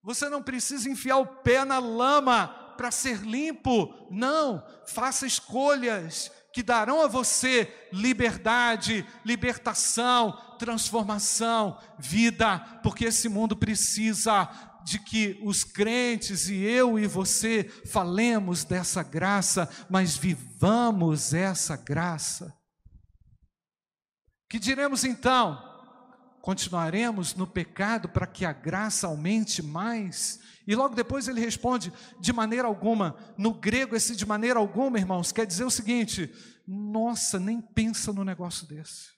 Você 0.02 0.28
não 0.28 0.42
precisa 0.42 0.90
enfiar 0.90 1.18
o 1.18 1.26
pé 1.26 1.64
na 1.64 1.78
lama 1.78 2.48
para 2.76 2.90
ser 2.90 3.18
limpo. 3.18 3.94
Não, 4.10 4.64
faça 4.86 5.26
escolhas 5.26 6.30
que 6.52 6.62
darão 6.62 7.00
a 7.00 7.06
você 7.06 7.72
liberdade, 7.92 9.06
libertação, 9.24 10.32
transformação, 10.58 11.78
vida, 11.98 12.58
porque 12.82 13.06
esse 13.06 13.28
mundo 13.28 13.56
precisa 13.56 14.50
de 14.84 14.98
que 14.98 15.40
os 15.42 15.64
crentes 15.64 16.48
e 16.48 16.56
eu 16.56 16.98
e 16.98 17.06
você 17.06 17.64
falemos 17.86 18.64
dessa 18.64 19.02
graça, 19.02 19.68
mas 19.88 20.16
vivamos 20.16 21.32
essa 21.32 21.76
graça. 21.76 22.52
Que 24.50 24.58
diremos 24.58 25.04
então? 25.04 25.71
Continuaremos 26.42 27.36
no 27.36 27.46
pecado 27.46 28.08
para 28.08 28.26
que 28.26 28.44
a 28.44 28.52
graça 28.52 29.06
aumente 29.06 29.62
mais? 29.62 30.40
E 30.66 30.74
logo 30.74 30.96
depois 30.96 31.28
ele 31.28 31.40
responde: 31.40 31.92
de 32.18 32.32
maneira 32.32 32.66
alguma. 32.66 33.16
No 33.38 33.54
grego, 33.54 33.94
esse 33.94 34.16
de 34.16 34.26
maneira 34.26 34.58
alguma, 34.58 34.98
irmãos, 34.98 35.30
quer 35.30 35.46
dizer 35.46 35.64
o 35.64 35.70
seguinte: 35.70 36.34
nossa, 36.66 37.38
nem 37.38 37.60
pensa 37.60 38.12
no 38.12 38.24
negócio 38.24 38.66
desse. 38.66 39.12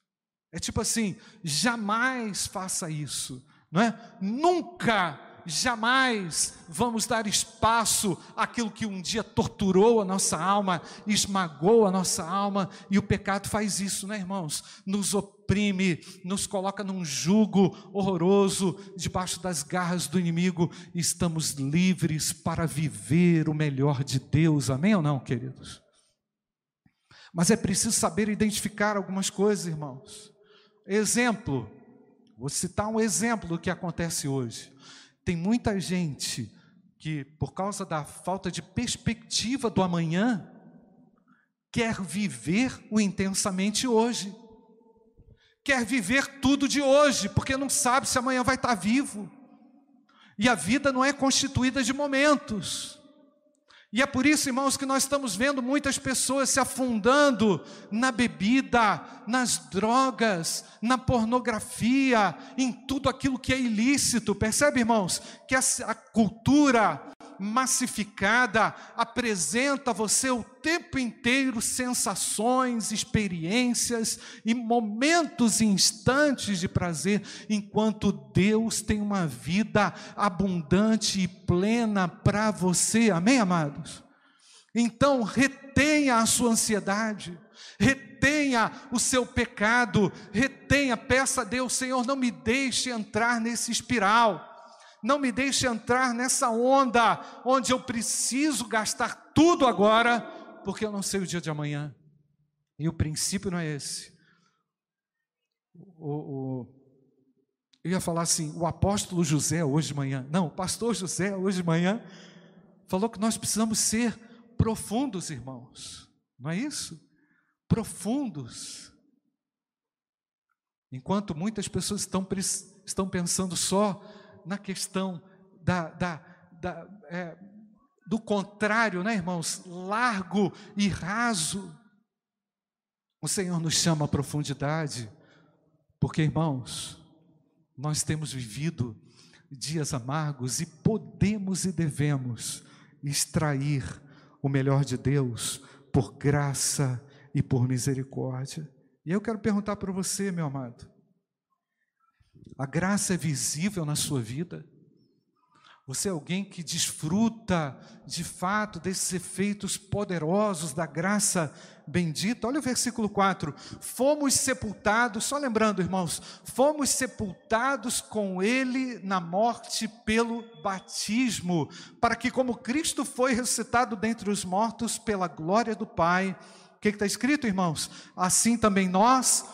É 0.52 0.58
tipo 0.58 0.82
assim: 0.82 1.16
jamais 1.42 2.46
faça 2.46 2.90
isso, 2.90 3.42
não 3.72 3.80
é? 3.80 3.98
Nunca 4.20 5.18
jamais 5.46 6.54
vamos 6.68 7.06
dar 7.06 7.26
espaço 7.26 8.18
àquilo 8.36 8.70
que 8.70 8.86
um 8.86 9.00
dia 9.00 9.22
torturou 9.22 10.00
a 10.00 10.04
nossa 10.04 10.40
alma, 10.40 10.82
esmagou 11.06 11.86
a 11.86 11.90
nossa 11.90 12.24
alma, 12.24 12.70
e 12.90 12.98
o 12.98 13.02
pecado 13.02 13.48
faz 13.48 13.80
isso, 13.80 14.06
né, 14.06 14.16
irmãos? 14.16 14.64
Nos 14.86 15.14
oprime, 15.14 16.00
nos 16.24 16.46
coloca 16.46 16.82
num 16.82 17.04
jugo 17.04 17.76
horroroso 17.92 18.78
debaixo 18.96 19.40
das 19.40 19.62
garras 19.62 20.06
do 20.06 20.18
inimigo, 20.18 20.70
e 20.94 21.00
estamos 21.00 21.52
livres 21.52 22.32
para 22.32 22.66
viver 22.66 23.48
o 23.48 23.54
melhor 23.54 24.02
de 24.02 24.18
Deus, 24.18 24.70
amém 24.70 24.94
ou 24.94 25.02
não, 25.02 25.18
queridos? 25.18 25.82
Mas 27.32 27.50
é 27.50 27.56
preciso 27.56 27.92
saber 27.92 28.28
identificar 28.28 28.96
algumas 28.96 29.28
coisas, 29.28 29.66
irmãos. 29.66 30.32
Exemplo, 30.86 31.68
vou 32.38 32.48
citar 32.48 32.86
um 32.88 33.00
exemplo 33.00 33.48
do 33.48 33.58
que 33.58 33.70
acontece 33.70 34.28
hoje. 34.28 34.72
Tem 35.24 35.36
muita 35.36 35.80
gente 35.80 36.52
que, 36.98 37.24
por 37.24 37.52
causa 37.52 37.84
da 37.84 38.04
falta 38.04 38.50
de 38.50 38.62
perspectiva 38.62 39.70
do 39.70 39.82
amanhã, 39.82 40.50
quer 41.72 42.00
viver 42.00 42.78
o 42.90 43.00
intensamente 43.00 43.86
hoje. 43.86 44.34
Quer 45.62 45.84
viver 45.84 46.40
tudo 46.40 46.68
de 46.68 46.82
hoje, 46.82 47.28
porque 47.28 47.56
não 47.56 47.70
sabe 47.70 48.06
se 48.06 48.18
amanhã 48.18 48.42
vai 48.42 48.56
estar 48.56 48.74
vivo. 48.74 49.30
E 50.38 50.48
a 50.48 50.54
vida 50.54 50.92
não 50.92 51.04
é 51.04 51.12
constituída 51.12 51.82
de 51.82 51.92
momentos. 51.92 53.00
E 53.94 54.02
é 54.02 54.06
por 54.06 54.26
isso, 54.26 54.48
irmãos, 54.48 54.76
que 54.76 54.84
nós 54.84 55.04
estamos 55.04 55.36
vendo 55.36 55.62
muitas 55.62 55.96
pessoas 55.96 56.50
se 56.50 56.58
afundando 56.58 57.64
na 57.92 58.10
bebida, 58.10 59.00
nas 59.24 59.56
drogas, 59.70 60.64
na 60.82 60.98
pornografia, 60.98 62.34
em 62.58 62.72
tudo 62.72 63.08
aquilo 63.08 63.38
que 63.38 63.52
é 63.52 63.60
ilícito. 63.60 64.34
Percebe, 64.34 64.80
irmãos, 64.80 65.22
que 65.46 65.54
a 65.54 65.94
cultura 65.94 67.00
massificada 67.38 68.74
apresenta 68.96 69.90
a 69.90 69.94
você 69.94 70.30
o 70.30 70.42
tempo 70.42 70.98
inteiro 70.98 71.60
sensações, 71.60 72.92
experiências 72.92 74.18
e 74.44 74.54
momentos 74.54 75.60
instantes 75.60 76.58
de 76.58 76.68
prazer, 76.68 77.22
enquanto 77.48 78.12
Deus 78.12 78.80
tem 78.80 79.00
uma 79.00 79.26
vida 79.26 79.92
abundante 80.16 81.20
e 81.20 81.28
plena 81.28 82.08
para 82.08 82.50
você. 82.50 83.10
Amém, 83.10 83.38
amados? 83.38 84.02
Então, 84.74 85.22
retenha 85.22 86.16
a 86.16 86.26
sua 86.26 86.50
ansiedade, 86.50 87.38
retenha 87.78 88.72
o 88.90 88.98
seu 88.98 89.24
pecado, 89.24 90.12
retenha, 90.32 90.96
peça 90.96 91.42
a 91.42 91.44
Deus, 91.44 91.72
Senhor, 91.72 92.04
não 92.06 92.16
me 92.16 92.30
deixe 92.30 92.90
entrar 92.90 93.40
nesse 93.40 93.70
espiral 93.70 94.53
não 95.04 95.18
me 95.18 95.30
deixe 95.30 95.66
entrar 95.66 96.14
nessa 96.14 96.48
onda 96.48 97.20
onde 97.44 97.72
eu 97.72 97.78
preciso 97.78 98.66
gastar 98.66 99.32
tudo 99.34 99.66
agora, 99.66 100.22
porque 100.64 100.86
eu 100.86 100.90
não 100.90 101.02
sei 101.02 101.20
o 101.20 101.26
dia 101.26 101.42
de 101.42 101.50
amanhã. 101.50 101.94
E 102.78 102.88
o 102.88 102.92
princípio 102.92 103.50
não 103.50 103.58
é 103.58 103.66
esse. 103.66 104.18
O, 105.74 106.08
o, 106.08 106.74
eu 107.84 107.90
ia 107.90 108.00
falar 108.00 108.22
assim, 108.22 108.50
o 108.56 108.64
apóstolo 108.64 109.22
José 109.22 109.62
hoje 109.62 109.88
de 109.88 109.94
manhã, 109.94 110.26
não, 110.30 110.46
o 110.46 110.50
pastor 110.50 110.94
José 110.94 111.36
hoje 111.36 111.58
de 111.58 111.62
manhã, 111.62 112.02
falou 112.88 113.10
que 113.10 113.20
nós 113.20 113.36
precisamos 113.36 113.78
ser 113.80 114.18
profundos, 114.56 115.28
irmãos, 115.28 116.10
não 116.38 116.50
é 116.50 116.56
isso? 116.56 116.98
Profundos. 117.68 118.90
Enquanto 120.90 121.34
muitas 121.34 121.68
pessoas 121.68 122.00
estão, 122.00 122.26
estão 122.86 123.06
pensando 123.06 123.54
só 123.54 124.02
na 124.46 124.58
questão 124.58 125.22
da, 125.62 125.90
da, 125.90 126.16
da 126.60 126.88
é, 127.08 127.36
do 128.06 128.18
contrário, 128.18 129.02
né, 129.02 129.14
irmãos? 129.14 129.62
Largo 129.66 130.52
e 130.76 130.88
raso. 130.88 131.74
O 133.20 133.28
Senhor 133.28 133.58
nos 133.58 133.74
chama 133.74 134.04
à 134.04 134.08
profundidade, 134.08 135.10
porque, 135.98 136.22
irmãos, 136.22 137.02
nós 137.76 138.02
temos 138.02 138.32
vivido 138.32 138.94
dias 139.50 139.94
amargos 139.94 140.60
e 140.60 140.66
podemos 140.66 141.64
e 141.64 141.72
devemos 141.72 142.62
extrair 143.02 143.84
o 144.42 144.48
melhor 144.48 144.84
de 144.84 144.98
Deus 144.98 145.62
por 145.92 146.14
graça 146.16 147.02
e 147.34 147.42
por 147.42 147.66
misericórdia. 147.66 148.70
E 149.06 149.12
eu 149.12 149.20
quero 149.20 149.38
perguntar 149.38 149.76
para 149.76 149.92
você, 149.92 150.30
meu 150.30 150.46
amado: 150.46 150.86
a 152.58 152.66
graça 152.66 153.14
é 153.14 153.16
visível 153.16 153.84
na 153.84 153.96
sua 153.96 154.20
vida? 154.20 154.64
Você 155.86 156.08
é 156.08 156.12
alguém 156.12 156.42
que 156.42 156.62
desfruta 156.62 157.76
de 158.06 158.24
fato 158.24 158.80
desses 158.80 159.12
efeitos 159.12 159.76
poderosos 159.76 160.72
da 160.72 160.86
graça 160.86 161.52
bendita? 161.86 162.46
Olha 162.46 162.58
o 162.58 162.62
versículo 162.62 163.06
4: 163.06 163.54
Fomos 163.80 164.32
sepultados, 164.32 165.24
só 165.24 165.36
lembrando, 165.36 165.82
irmãos, 165.82 166.22
fomos 166.42 166.88
sepultados 166.88 168.00
com 168.00 168.42
Ele 168.42 168.98
na 169.04 169.20
morte 169.20 169.86
pelo 170.06 170.42
batismo, 170.62 171.68
para 172.00 172.16
que, 172.16 172.30
como 172.30 172.56
Cristo 172.56 173.04
foi 173.04 173.34
ressuscitado 173.34 173.94
dentre 173.94 174.30
os 174.30 174.42
mortos 174.42 174.96
pela 174.96 175.28
glória 175.28 175.74
do 175.74 175.86
Pai, 175.86 176.34
o 176.76 176.80
que 176.80 176.88
está 176.88 177.04
escrito, 177.04 177.46
irmãos? 177.46 177.90
Assim 178.16 178.56
também 178.56 178.88
nós 178.88 179.44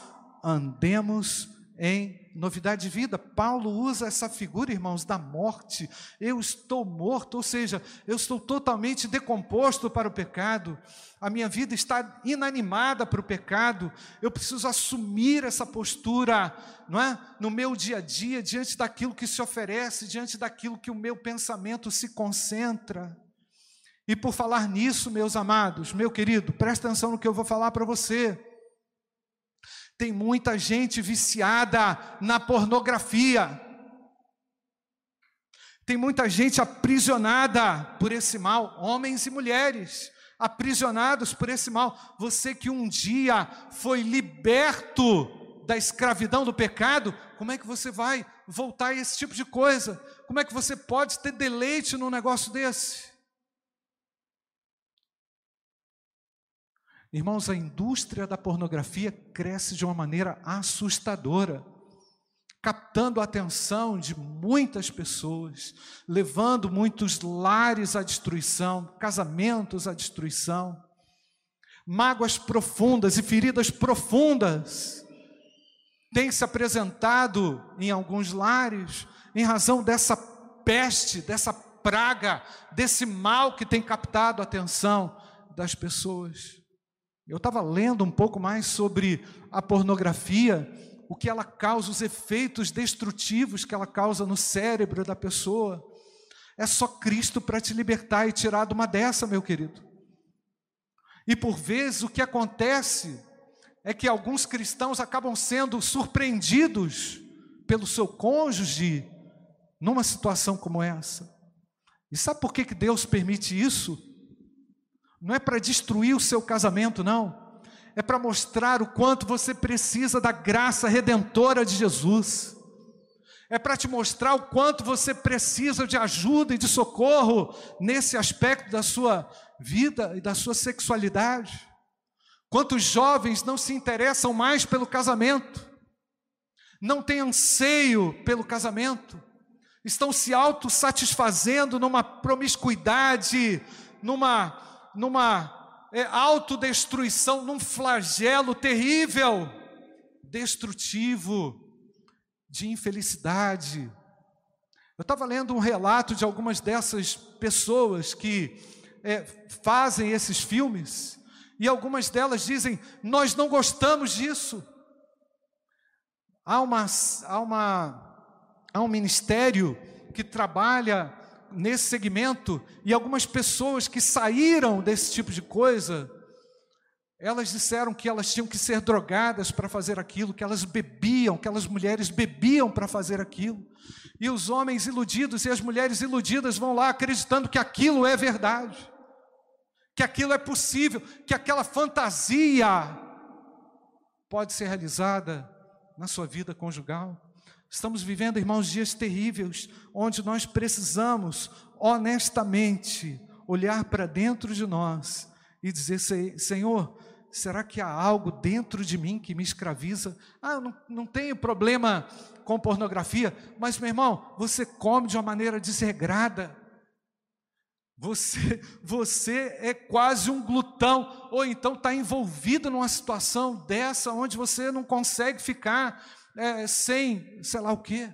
andemos 0.44 1.48
em 1.82 2.30
novidade 2.34 2.82
de 2.82 2.88
vida. 2.90 3.18
Paulo 3.18 3.70
usa 3.70 4.06
essa 4.06 4.28
figura, 4.28 4.70
irmãos, 4.70 5.02
da 5.02 5.16
morte. 5.16 5.88
Eu 6.20 6.38
estou 6.38 6.84
morto, 6.84 7.38
ou 7.38 7.42
seja, 7.42 7.82
eu 8.06 8.16
estou 8.16 8.38
totalmente 8.38 9.08
decomposto 9.08 9.88
para 9.88 10.06
o 10.06 10.10
pecado. 10.10 10.78
A 11.18 11.30
minha 11.30 11.48
vida 11.48 11.74
está 11.74 12.20
inanimada 12.22 13.06
para 13.06 13.20
o 13.20 13.24
pecado. 13.24 13.90
Eu 14.20 14.30
preciso 14.30 14.68
assumir 14.68 15.42
essa 15.42 15.64
postura, 15.64 16.54
não 16.86 17.00
é? 17.00 17.18
No 17.40 17.50
meu 17.50 17.74
dia 17.74 17.96
a 17.96 18.00
dia, 18.02 18.42
diante 18.42 18.76
daquilo 18.76 19.14
que 19.14 19.26
se 19.26 19.40
oferece, 19.40 20.06
diante 20.06 20.36
daquilo 20.36 20.78
que 20.78 20.90
o 20.90 20.94
meu 20.94 21.16
pensamento 21.16 21.90
se 21.90 22.10
concentra. 22.10 23.16
E 24.06 24.14
por 24.14 24.34
falar 24.34 24.68
nisso, 24.68 25.10
meus 25.10 25.34
amados, 25.34 25.94
meu 25.94 26.10
querido, 26.10 26.52
presta 26.52 26.88
atenção 26.88 27.12
no 27.12 27.18
que 27.18 27.26
eu 27.26 27.32
vou 27.32 27.44
falar 27.44 27.70
para 27.70 27.86
você. 27.86 28.38
Tem 30.00 30.12
muita 30.12 30.56
gente 30.56 31.02
viciada 31.02 31.98
na 32.22 32.40
pornografia. 32.40 33.60
Tem 35.84 35.94
muita 35.94 36.26
gente 36.26 36.58
aprisionada 36.58 37.84
por 37.98 38.10
esse 38.10 38.38
mal, 38.38 38.78
homens 38.78 39.26
e 39.26 39.30
mulheres, 39.30 40.10
aprisionados 40.38 41.34
por 41.34 41.50
esse 41.50 41.70
mal. 41.70 42.16
Você 42.18 42.54
que 42.54 42.70
um 42.70 42.88
dia 42.88 43.46
foi 43.72 44.00
liberto 44.00 45.28
da 45.66 45.76
escravidão 45.76 46.46
do 46.46 46.54
pecado, 46.54 47.14
como 47.36 47.52
é 47.52 47.58
que 47.58 47.66
você 47.66 47.90
vai 47.90 48.24
voltar 48.48 48.86
a 48.86 48.94
esse 48.94 49.18
tipo 49.18 49.34
de 49.34 49.44
coisa? 49.44 50.02
Como 50.26 50.40
é 50.40 50.44
que 50.44 50.54
você 50.54 50.74
pode 50.74 51.18
ter 51.18 51.32
deleite 51.32 51.98
num 51.98 52.08
negócio 52.08 52.50
desse? 52.50 53.09
Irmãos, 57.12 57.50
a 57.50 57.56
indústria 57.56 58.24
da 58.24 58.38
pornografia 58.38 59.10
cresce 59.10 59.74
de 59.74 59.84
uma 59.84 59.92
maneira 59.92 60.40
assustadora, 60.44 61.64
captando 62.62 63.20
a 63.20 63.24
atenção 63.24 63.98
de 63.98 64.16
muitas 64.16 64.90
pessoas, 64.90 65.74
levando 66.06 66.70
muitos 66.70 67.20
lares 67.20 67.96
à 67.96 68.02
destruição, 68.04 68.94
casamentos 69.00 69.88
à 69.88 69.92
destruição, 69.92 70.80
mágoas 71.84 72.38
profundas 72.38 73.18
e 73.18 73.22
feridas 73.22 73.70
profundas 73.70 75.04
têm 76.14 76.30
se 76.30 76.44
apresentado 76.44 77.60
em 77.78 77.90
alguns 77.90 78.32
lares 78.32 79.04
em 79.34 79.42
razão 79.42 79.82
dessa 79.82 80.16
peste, 80.64 81.22
dessa 81.22 81.52
praga, 81.52 82.40
desse 82.70 83.04
mal 83.04 83.56
que 83.56 83.66
tem 83.66 83.82
captado 83.82 84.40
a 84.40 84.44
atenção 84.44 85.16
das 85.56 85.74
pessoas. 85.74 86.59
Eu 87.30 87.36
estava 87.36 87.62
lendo 87.62 88.02
um 88.02 88.10
pouco 88.10 88.40
mais 88.40 88.66
sobre 88.66 89.24
a 89.52 89.62
pornografia, 89.62 90.68
o 91.08 91.14
que 91.14 91.30
ela 91.30 91.44
causa, 91.44 91.88
os 91.88 92.02
efeitos 92.02 92.72
destrutivos 92.72 93.64
que 93.64 93.72
ela 93.72 93.86
causa 93.86 94.26
no 94.26 94.36
cérebro 94.36 95.04
da 95.04 95.14
pessoa. 95.14 95.80
É 96.58 96.66
só 96.66 96.88
Cristo 96.88 97.40
para 97.40 97.60
te 97.60 97.72
libertar 97.72 98.26
e 98.26 98.32
tirar 98.32 98.64
de 98.64 98.74
uma 98.74 98.84
dessa, 98.84 99.28
meu 99.28 99.40
querido. 99.40 99.80
E 101.24 101.36
por 101.36 101.56
vezes 101.56 102.02
o 102.02 102.08
que 102.08 102.20
acontece 102.20 103.24
é 103.84 103.94
que 103.94 104.08
alguns 104.08 104.44
cristãos 104.44 104.98
acabam 104.98 105.36
sendo 105.36 105.80
surpreendidos 105.80 107.20
pelo 107.64 107.86
seu 107.86 108.08
cônjuge 108.08 109.08
numa 109.80 110.02
situação 110.02 110.56
como 110.56 110.82
essa. 110.82 111.32
E 112.10 112.16
sabe 112.16 112.40
por 112.40 112.52
que, 112.52 112.64
que 112.64 112.74
Deus 112.74 113.06
permite 113.06 113.56
isso? 113.56 114.09
Não 115.20 115.34
é 115.34 115.38
para 115.38 115.58
destruir 115.58 116.16
o 116.16 116.20
seu 116.20 116.40
casamento, 116.40 117.04
não. 117.04 117.60
É 117.94 118.02
para 118.02 118.18
mostrar 118.18 118.80
o 118.80 118.86
quanto 118.86 119.26
você 119.26 119.52
precisa 119.52 120.20
da 120.20 120.32
graça 120.32 120.88
redentora 120.88 121.64
de 121.64 121.74
Jesus. 121.74 122.56
É 123.50 123.58
para 123.58 123.76
te 123.76 123.88
mostrar 123.88 124.34
o 124.34 124.42
quanto 124.42 124.84
você 124.84 125.12
precisa 125.12 125.86
de 125.86 125.96
ajuda 125.96 126.54
e 126.54 126.58
de 126.58 126.68
socorro 126.68 127.52
nesse 127.80 128.16
aspecto 128.16 128.70
da 128.70 128.82
sua 128.82 129.28
vida 129.58 130.12
e 130.16 130.20
da 130.20 130.34
sua 130.34 130.54
sexualidade. 130.54 131.68
Quantos 132.48 132.82
jovens 132.82 133.42
não 133.42 133.58
se 133.58 133.72
interessam 133.72 134.32
mais 134.32 134.64
pelo 134.64 134.86
casamento, 134.86 135.68
não 136.80 137.02
têm 137.02 137.20
anseio 137.20 138.14
pelo 138.24 138.44
casamento, 138.44 139.20
estão 139.84 140.12
se 140.12 140.32
autossatisfazendo 140.32 141.78
numa 141.78 142.02
promiscuidade, 142.02 143.60
numa, 144.02 144.79
numa 144.94 145.88
é, 145.92 146.02
autodestruição, 146.04 147.44
num 147.44 147.58
flagelo 147.58 148.54
terrível, 148.54 149.48
destrutivo, 150.22 151.60
de 152.48 152.68
infelicidade. 152.68 153.90
Eu 154.98 155.02
estava 155.02 155.24
lendo 155.24 155.54
um 155.54 155.58
relato 155.58 156.14
de 156.14 156.24
algumas 156.24 156.60
dessas 156.60 157.14
pessoas 157.16 158.14
que 158.14 158.56
é, 159.02 159.24
fazem 159.62 160.10
esses 160.10 160.40
filmes, 160.40 161.18
e 161.58 161.68
algumas 161.68 162.08
delas 162.08 162.44
dizem: 162.44 162.78
Nós 163.02 163.34
não 163.34 163.48
gostamos 163.48 164.12
disso. 164.12 164.66
Há, 166.44 166.60
uma, 166.60 166.86
há, 167.26 167.38
uma, 167.38 168.16
há 168.72 168.80
um 168.80 168.88
ministério 168.88 169.78
que 170.14 170.24
trabalha 170.24 171.14
nesse 171.52 171.84
segmento, 171.84 172.60
e 172.84 172.92
algumas 172.92 173.26
pessoas 173.26 173.88
que 173.88 174.00
saíram 174.00 174.80
desse 174.80 175.12
tipo 175.12 175.30
de 175.30 175.42
coisa, 175.42 176.10
elas 177.18 177.52
disseram 177.52 177.92
que 177.92 178.08
elas 178.08 178.32
tinham 178.32 178.46
que 178.46 178.58
ser 178.58 178.80
drogadas 178.80 179.50
para 179.50 179.68
fazer 179.68 179.98
aquilo, 179.98 180.34
que 180.34 180.44
elas 180.44 180.64
bebiam, 180.64 181.36
que 181.36 181.48
aquelas 181.48 181.66
mulheres 181.66 182.08
bebiam 182.08 182.70
para 182.70 182.88
fazer 182.88 183.20
aquilo. 183.20 183.64
E 184.20 184.28
os 184.30 184.50
homens 184.50 184.86
iludidos 184.86 185.44
e 185.44 185.50
as 185.50 185.60
mulheres 185.60 186.00
iludidas 186.00 186.56
vão 186.56 186.74
lá 186.74 186.88
acreditando 186.88 187.48
que 187.48 187.58
aquilo 187.58 188.06
é 188.06 188.16
verdade 188.16 188.90
que 190.00 190.04
aquilo 190.04 190.32
é 190.32 190.38
possível, 190.38 190.98
que 191.26 191.34
aquela 191.34 191.62
fantasia 191.62 192.98
pode 194.30 194.54
ser 194.54 194.66
realizada 194.66 195.46
na 195.98 196.06
sua 196.06 196.26
vida 196.26 196.54
conjugal. 196.54 197.20
Estamos 197.72 198.02
vivendo, 198.02 198.36
irmãos, 198.36 198.68
dias 198.68 198.94
terríveis, 198.94 199.68
onde 199.94 200.24
nós 200.24 200.44
precisamos 200.44 201.48
honestamente 201.78 203.20
olhar 203.46 203.84
para 203.84 204.06
dentro 204.06 204.52
de 204.52 204.66
nós 204.66 205.32
e 205.62 205.70
dizer: 205.70 206.00
Senhor, 206.36 206.98
será 207.30 207.62
que 207.62 207.80
há 207.80 207.88
algo 207.88 208.32
dentro 208.32 208.84
de 208.84 208.98
mim 208.98 209.20
que 209.20 209.36
me 209.36 209.44
escraviza? 209.44 210.18
Ah, 210.42 210.60
não, 210.60 210.76
não 210.88 211.06
tenho 211.06 211.36
problema 211.36 212.08
com 212.44 212.58
pornografia, 212.58 213.32
mas 213.56 213.78
meu 213.78 213.86
irmão, 213.86 214.34
você 214.36 214.66
come 214.66 215.06
de 215.06 215.16
uma 215.16 215.22
maneira 215.22 215.60
desregrada, 215.60 216.56
você, 217.96 218.60
você 218.82 219.56
é 219.60 219.72
quase 219.72 220.28
um 220.28 220.42
glutão, 220.42 221.28
ou 221.30 221.44
então 221.44 221.74
está 221.74 221.94
envolvido 221.94 222.68
numa 222.68 222.88
situação 222.88 223.54
dessa 223.66 224.10
onde 224.10 224.36
você 224.36 224.72
não 224.72 224.82
consegue 224.82 225.40
ficar 225.40 226.04
é, 226.36 226.66
sem 226.66 227.42
sei 227.42 227.60
lá 227.60 227.72
o 227.72 227.82
quê. 227.82 228.12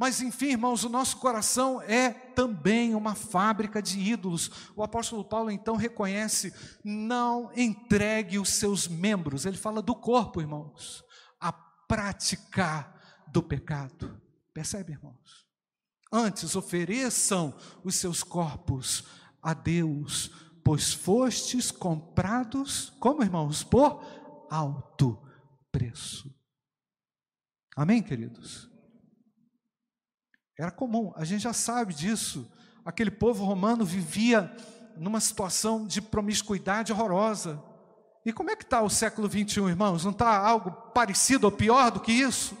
Mas 0.00 0.22
enfim, 0.22 0.52
irmãos, 0.52 0.82
o 0.82 0.88
nosso 0.88 1.18
coração 1.18 1.82
é 1.82 2.10
também 2.10 2.94
uma 2.94 3.14
fábrica 3.14 3.82
de 3.82 4.00
ídolos. 4.00 4.50
O 4.74 4.82
apóstolo 4.82 5.22
Paulo 5.22 5.50
então 5.50 5.76
reconhece: 5.76 6.54
não 6.82 7.52
entregue 7.54 8.38
os 8.38 8.48
seus 8.48 8.88
membros, 8.88 9.44
ele 9.44 9.58
fala 9.58 9.82
do 9.82 9.94
corpo, 9.94 10.40
irmãos, 10.40 11.04
a 11.38 11.52
prática 11.52 12.90
do 13.30 13.42
pecado. 13.42 14.18
Percebe, 14.54 14.92
irmãos? 14.92 15.46
Antes 16.10 16.56
ofereçam 16.56 17.54
os 17.84 17.94
seus 17.94 18.22
corpos 18.22 19.04
a 19.42 19.52
Deus, 19.52 20.30
pois 20.64 20.94
fostes 20.94 21.70
comprados, 21.70 22.90
como 22.98 23.22
irmãos, 23.22 23.62
por 23.62 24.02
alto 24.50 25.22
preço. 25.70 26.39
Amém, 27.76 28.02
queridos? 28.02 28.68
Era 30.58 30.70
comum, 30.70 31.12
a 31.16 31.24
gente 31.24 31.42
já 31.42 31.52
sabe 31.52 31.94
disso. 31.94 32.50
Aquele 32.84 33.10
povo 33.10 33.44
romano 33.44 33.84
vivia 33.84 34.54
numa 34.96 35.20
situação 35.20 35.86
de 35.86 36.02
promiscuidade 36.02 36.92
horrorosa. 36.92 37.62
E 38.24 38.32
como 38.32 38.50
é 38.50 38.56
que 38.56 38.64
está 38.64 38.82
o 38.82 38.90
século 38.90 39.28
21, 39.28 39.68
irmãos? 39.68 40.04
Não 40.04 40.10
está 40.10 40.36
algo 40.36 40.70
parecido 40.92 41.46
ou 41.46 41.52
pior 41.52 41.90
do 41.90 42.00
que 42.00 42.12
isso? 42.12 42.56